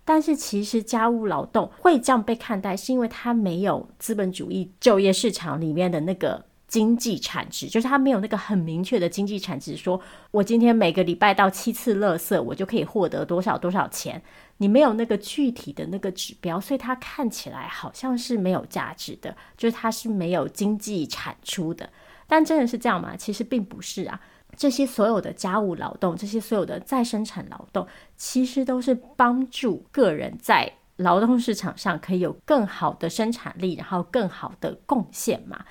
[0.05, 9.99] 但是其实家务劳动会这样被看待，是因为它没有资本主义就业市场里面的那个经济产值，就是它没有那个很明确的经济产值，说
[10.32, 14.22] 我今天每个礼拜倒七次垃圾，我就可以获得多少多少钱。
[14.55, 21.89] 你没有那个具体的那个指标，所以它看起来好像是没有价值的，就是它是没有经济产出的。
[22.32, 23.13] 但真的是这样吗？
[23.17, 24.17] 其实并不是啊。
[24.55, 35.65] 这些所有的家务劳动，这些所有的再生产劳动，其实都是帮助个人在劳动市场上可以有更好的生产力，然后更好的贡献嘛。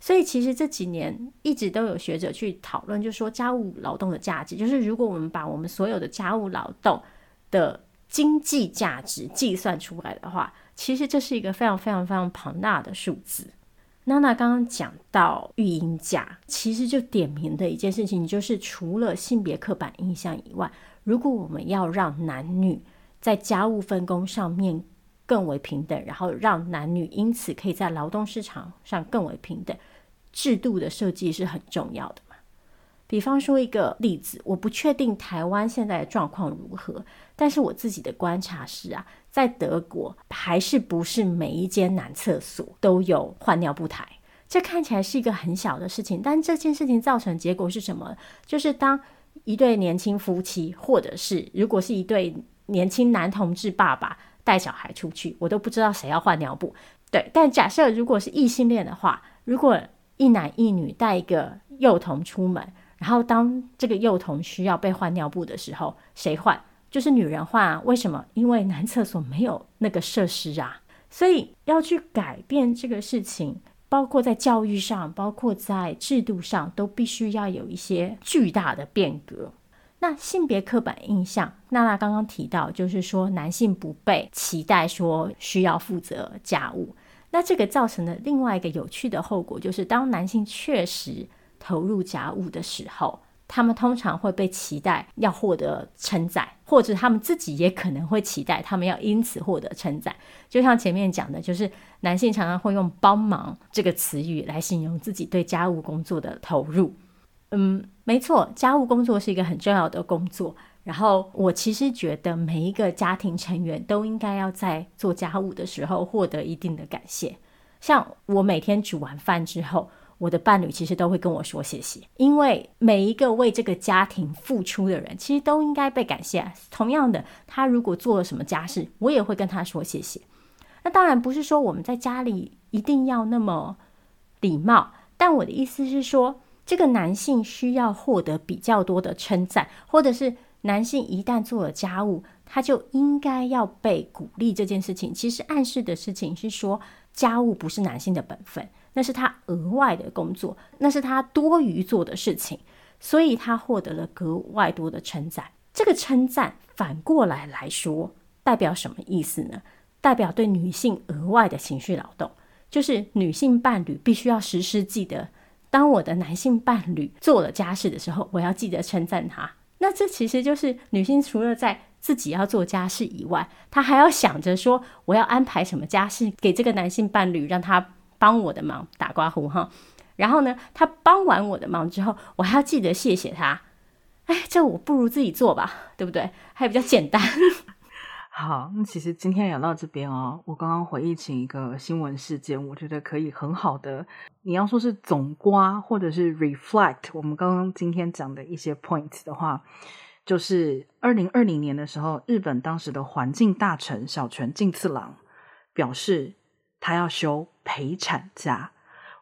[0.00, 7.02] 所以，其实这几年一直都有学者去讨论，就说家务劳动的价值，就是如果我们把我们所有的家务劳动
[7.50, 13.52] 的经济价值计算出来的话，其实这是一个非常非常非常庞大的数字。
[14.08, 20.72] 娜娜刚刚讲到育婴假，其实就点明的一件事情，就是除了性别刻板印象以外，
[21.04, 22.82] 如果我们要让男女
[23.20, 24.82] 在家务分工上面
[25.26, 29.76] 更为平等，然后让男女因此可以在劳动市场上更为平等，
[30.32, 32.36] 制度的设计是很重要的嘛。
[33.06, 37.04] 比方说一个例子，我不确定台湾现在的状况如何，
[37.38, 39.06] 但是我自己的观察是啊。
[39.30, 44.04] 在德国，还是不是每一间男厕所都有换尿布台？
[44.48, 48.16] 这看起来是一个很小的事情，但这件事情造成结果是什么？
[48.46, 48.98] 就是当
[49.44, 52.34] 一对年轻夫妻，或者是如果是一对
[52.66, 56.74] 年轻男同志爸爸带小孩出去，我都不知道谁要换尿布。
[57.12, 59.78] 对，但假设如果是异性恋的话，如果
[60.16, 62.66] 一男一女带一个幼童出门，
[62.96, 66.60] 然后当这个幼童需要被换尿布的时候，谁换？
[66.90, 67.80] 就是女人化？
[67.84, 68.24] 为什么？
[68.34, 70.80] 因为男厕所没有那个设施啊，
[71.10, 79.52] 所以要去改变这个事情，包括在教育上，包括在制度上，都必须要有一些巨大的变革。
[80.00, 86.94] 那性别刻板印象，娜娜刚刚提到，就是说男性不被期待说需要负责家务，
[87.30, 91.26] 那这个造成的另外一个有趣的后果，就是当男性确实
[91.58, 93.20] 投入家务的时候。
[93.48, 100.14] 他们通常会被期待要获得称赞，或者他们自己也可能会期待他们要因此获得称赞。
[100.50, 101.68] 就像前面讲的，就是
[102.00, 106.94] 男性常常会用“帮忙”这个词语来形容自己对家务工作的投入。
[107.52, 110.54] 嗯，没错，家务工作是一个很重要的工作。
[110.84, 117.36] 然后我其实觉得每一个家庭成员都应该要在做家务的时候获得一定的感谢。
[117.80, 119.90] 像我每天煮完饭之后。
[120.18, 126.52] 我的伴侣其实都会跟我说谢谢，因为每一个为这个家庭付出的人，其实都应该被感谢。
[126.70, 130.20] 同样的，他如果做了什么家事，我也会跟他说谢谢。
[130.82, 133.76] 那当然不是说我们在家里一定要那么
[134.40, 145.14] 礼貌，但我的意思是说，这个男性需要获得比较多的称赞，或者是男性一旦做了家务，他就应该要被鼓励这件事情。
[145.14, 146.80] 其实暗示的事情是说，
[147.12, 152.58] 家务不是男性的本分，那是他额外的工作，那是他多余做的事情，
[152.98, 155.44] 所以他获得了格外多的称赞。
[155.72, 159.62] 这个称赞反过来来说，代表什么意思呢？
[160.00, 162.30] 代表对女性额外的情绪劳动，
[162.70, 165.28] 就是女性伴侣必须要时时记得，
[165.70, 169.50] 当我的男性伴侣做了家事的时候，我要记得称赞他。
[169.78, 179.70] 那这其实就是女性除了在自己要做家事以外，她还要想着说，我要安排什么家事给这个男性伴侣，让他帮我的忙，打刮胡哈。
[180.16, 183.60] 然后呢，他帮完我的忙之后，我还要记得谢谢他。
[184.26, 186.30] 哎，这我不如自己做吧，对不对？
[186.52, 187.22] 还比较简单。
[188.30, 194.06] 好，那其实今天聊到这边哦，我刚刚回忆起一个新闻事件，我觉得可以很好的，
[194.42, 199.62] 你要说是总刮或者是 reflect 我们刚刚今天讲的一些 point 的话，
[200.24, 205.16] 就是二零二零年的时候，日本当时的环境大臣小泉进次郎
[205.72, 206.34] 表示，
[206.80, 208.72] 他要休陪产假。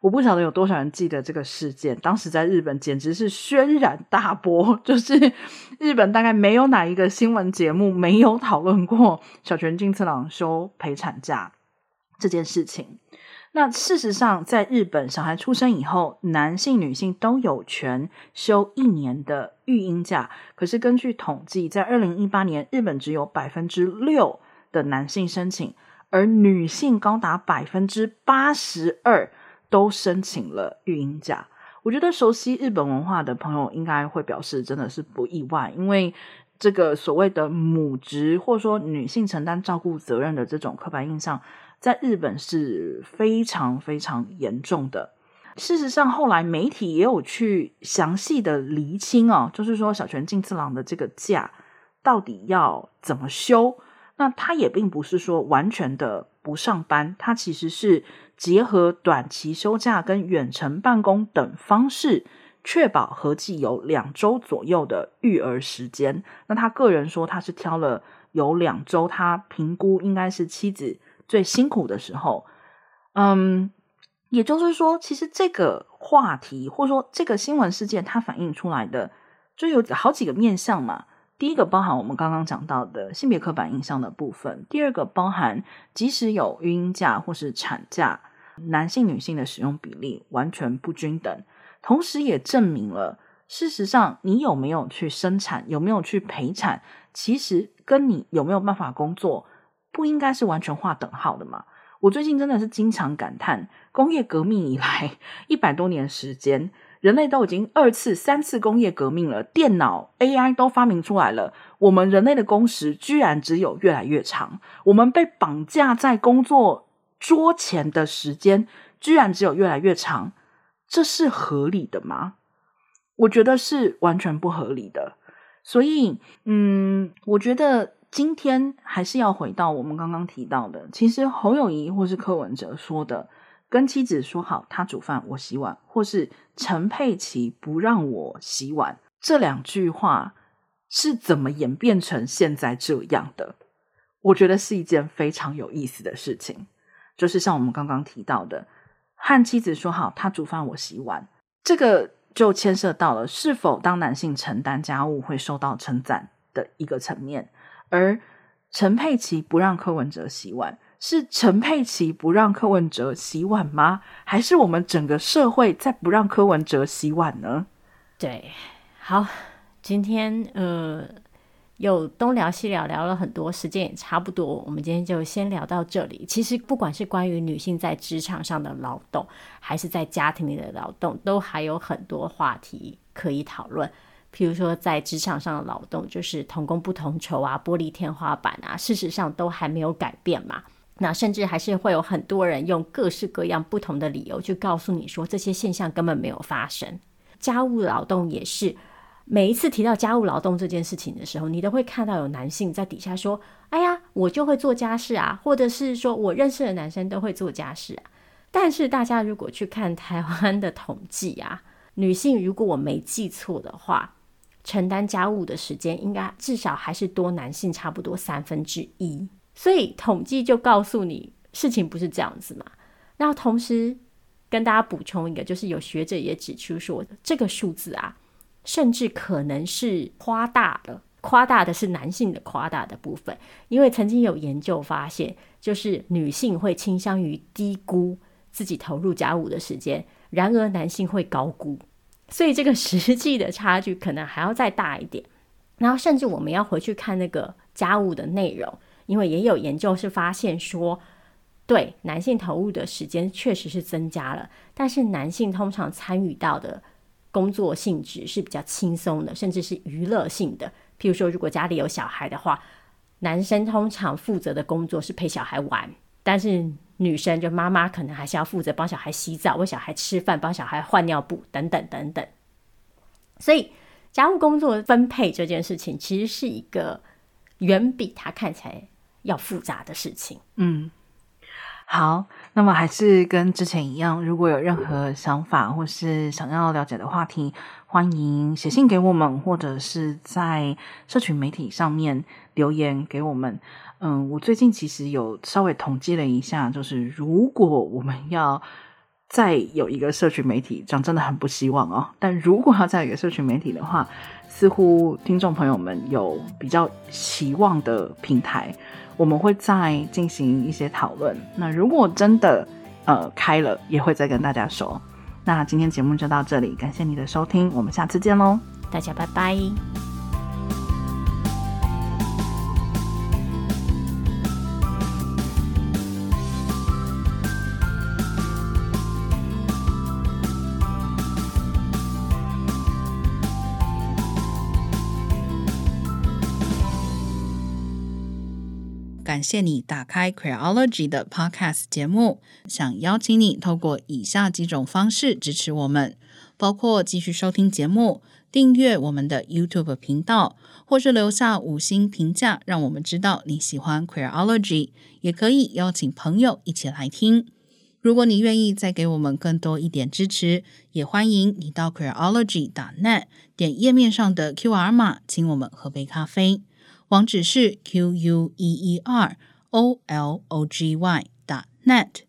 [0.03, 5.33] 我不晓得有多少人记得这个事件，当时在日本简直是轩然大波， 就是
[5.81, 11.53] 日本大概没有哪一个新闻节目没有讨论过小泉进次郎休陪产假
[12.19, 12.99] 这件事情。
[13.53, 20.29] 那事实上，在日本，小孩出生以后，男性、女性都有权休一年的育婴假。
[20.55, 24.39] 可是根据统计，在二零一八年，日本只有百分之六
[24.71, 25.75] 的男性申请，
[26.11, 29.31] 而女性高达百分之八十二。
[29.69, 31.49] 都申请了育婴假，
[31.83, 36.15] 我觉得熟悉日本文化的朋友应该会表示真的是不意外，因为
[36.57, 41.41] 这个所谓的母职或者说女性承担照顾责任的这种刻板印象，
[41.81, 45.11] 在日本是非常非常严重的。
[45.57, 51.51] 事实上，后来媒体也有去详细的厘清哦，就是说小泉进次郎的这个假
[52.05, 53.77] 到底要怎么休？
[54.17, 58.05] 那他也并不是说完全的不上班，他其实是。
[58.37, 62.27] 结合短期休假跟远程办公等方式，
[62.63, 66.23] 确保合计有两周左右的育儿时间。
[66.47, 68.03] 那他个人说，他是挑了
[68.33, 72.45] 有两周，他评估应该是妻子最辛苦的时候。
[73.15, 73.71] 嗯，
[74.29, 79.13] 也就是说，其实这个话题或者说这个新闻事件，它反映出来的
[79.57, 81.07] 就有好几个面向嘛。
[81.39, 85.63] 第一个包含我们刚刚讲到的性别刻板印象的部分，第二个包含
[85.93, 88.21] 即使有育婴假或是产假。
[88.69, 91.45] 男性、女性的使用比例完全不均等，
[91.83, 96.81] 同时也证明了，事实上，你有没有去生产，有没有去陪产，
[97.13, 99.45] 其实跟你有没有办法工作，
[99.93, 101.67] 不应该是完全划等号的嘛。
[102.01, 105.19] 我最近真的是经常感叹，工业革命以来
[105.49, 106.71] 一百多年时间，
[107.01, 116.85] 人类都已经二次、三次工业革命了，电脑、AI 都发明出来了，我们人类的工时居然只有越来越长，我们被绑架在工作。
[117.19, 118.69] 桌前的时间
[119.01, 120.33] 居然只有越来越长，
[120.87, 122.35] 这是合理的吗？
[123.17, 125.15] 我觉得是完全不合理的。
[125.65, 133.31] 所以，嗯，我觉得今天还是要回到我们刚刚提到的，其实侯友宜或是柯文哲说的，
[133.71, 140.35] 跟妻子说好，他煮饭我洗碗，或是陈佩琪不让我洗碗，这两句话
[140.89, 143.55] 是怎么演变成现在这样的？
[144.23, 146.67] 我觉得是一件非常有意思的事情。
[147.17, 148.67] 就是像我们刚刚提到的，
[149.15, 151.29] 和妻子说好，他煮饭我洗碗，
[151.63, 157.51] 这个就牵涉到了是否当男性承担家务会受到称赞的一个层面。
[157.89, 158.21] 而
[158.71, 160.79] 陈佩琪不让柯文哲洗碗，
[161.09, 164.01] 是陈佩琪不让柯文哲洗碗吗？
[164.25, 167.67] 还是我们整个社会在不让柯文哲洗碗呢？
[168.19, 168.51] 对，
[168.99, 169.25] 好，
[169.81, 171.05] 今天呃。
[171.77, 176.25] 有东聊西聊，聊了很多，时间也差不多，我们今天就先聊到这里。
[176.27, 179.27] 其实不管是关于女性在职场上的劳动，
[179.61, 183.87] 还是在家庭里的劳动，都还有很多话题可以讨论。
[184.35, 190.63] 譬如说，在职场上的劳动，就是同工不同酬啊，玻璃天花板啊，事实上都还没有改变嘛。
[190.99, 196.99] 那甚至还是会有很多人用各式各样不同的理由去告诉你说，这些现象根本没有发生。
[197.39, 198.77] 家务劳动也是。
[199.29, 203.41] 每一次提到家务劳动这件事情的时候，你都会看到有男性在底下说
[203.71, 208.03] ：“哎呀，我就会做家事啊，或者是说我认识的男生都会做家事啊。”
[208.53, 214.15] 但是大家如果去看台湾的统计啊，女性如果我没记错的话，
[214.63, 219.27] 承担家务的时间应该至少还是多男性差不多三分之一。
[219.57, 222.65] 所以统计就告诉你，事情不是这样子嘛。
[223.17, 223.97] 然后同时
[224.49, 228.17] 跟大家补充一个，就是有学者也指出说，这个数字啊。
[228.65, 233.39] 甚至可能是夸大了，夸大的是男性的夸大的部分，
[233.69, 238.19] 因为曾经有研究发现，就是女性会倾向于低估
[238.51, 241.79] 自己投入家务的时间，然而男性会高估，
[242.29, 245.23] 所以这个实际的差距可能还要再大一点。
[245.79, 248.77] 然后甚至我们要回去看那个家务的内容，
[249.07, 251.01] 因为也有研究是发现说，
[251.67, 256.83] 对男性投入的时间确实是增加了，但是男性通常参与到的
[257.31, 260.73] 工作性质是比较轻松的，甚至是娱乐性的。
[260.99, 262.63] 譬如说，如果家里有小孩的话，
[263.19, 265.91] 男生通常负责的工作是陪小孩玩，
[266.23, 272.27] 但是女生就妈妈可能还是要负责帮小孩洗澡、喂小孩吃饭、帮小孩换尿布等等等等。
[273.39, 273.71] 所以，
[274.13, 277.03] 家务工作分配这件事情，其实是一个
[277.59, 278.89] 远比它看起来
[279.27, 280.41] 要复杂的事情。
[280.57, 280.91] 嗯。
[281.89, 282.25] 好，
[282.55, 287.55] 那么还是跟之前一样，如果有任何想法或是想要了解的话题，
[287.87, 292.25] 欢迎写信给我们，或者是在社群媒体上面
[292.55, 293.61] 留言给我们。
[294.01, 298.61] 嗯，我最近其实有稍微统计了一下，就是如果我们要
[299.29, 302.09] 再有一个社群媒体，这样真的很不希望哦。
[302.19, 304.09] 但如果要再有一个社群媒体的话，
[304.49, 308.75] 似乎听众朋友们有比较期望的平台。
[309.17, 311.37] 我们会再进行一些讨论。
[311.55, 312.67] 那如果真的
[313.05, 315.01] 呃开了，也会再跟大家说。
[315.45, 318.59] 那今天节目就到这里，感谢你的收听，我们下次见喽，
[318.91, 320.06] 大家拜拜。
[339.47, 346.17] 谢你打开 Queerology 的 Podcast 节目，想邀请你透过以下几种方式支持我们，
[346.57, 354.89] 包括继续收听节目、订阅我们的 YouTube 频道，或是留下五星评价，让我们知道你喜欢 Queerology。
[355.21, 357.47] 也可以邀请朋友一起来听。
[358.01, 363.25] 如果你愿意再给我们更多一点支持，也欢迎你到 Queerology.net
[363.57, 366.63] 点页面上的 QR 码，请我们喝杯咖啡。
[367.11, 369.37] 网址是 q u e e r
[369.71, 372.26] o l o g y dot net。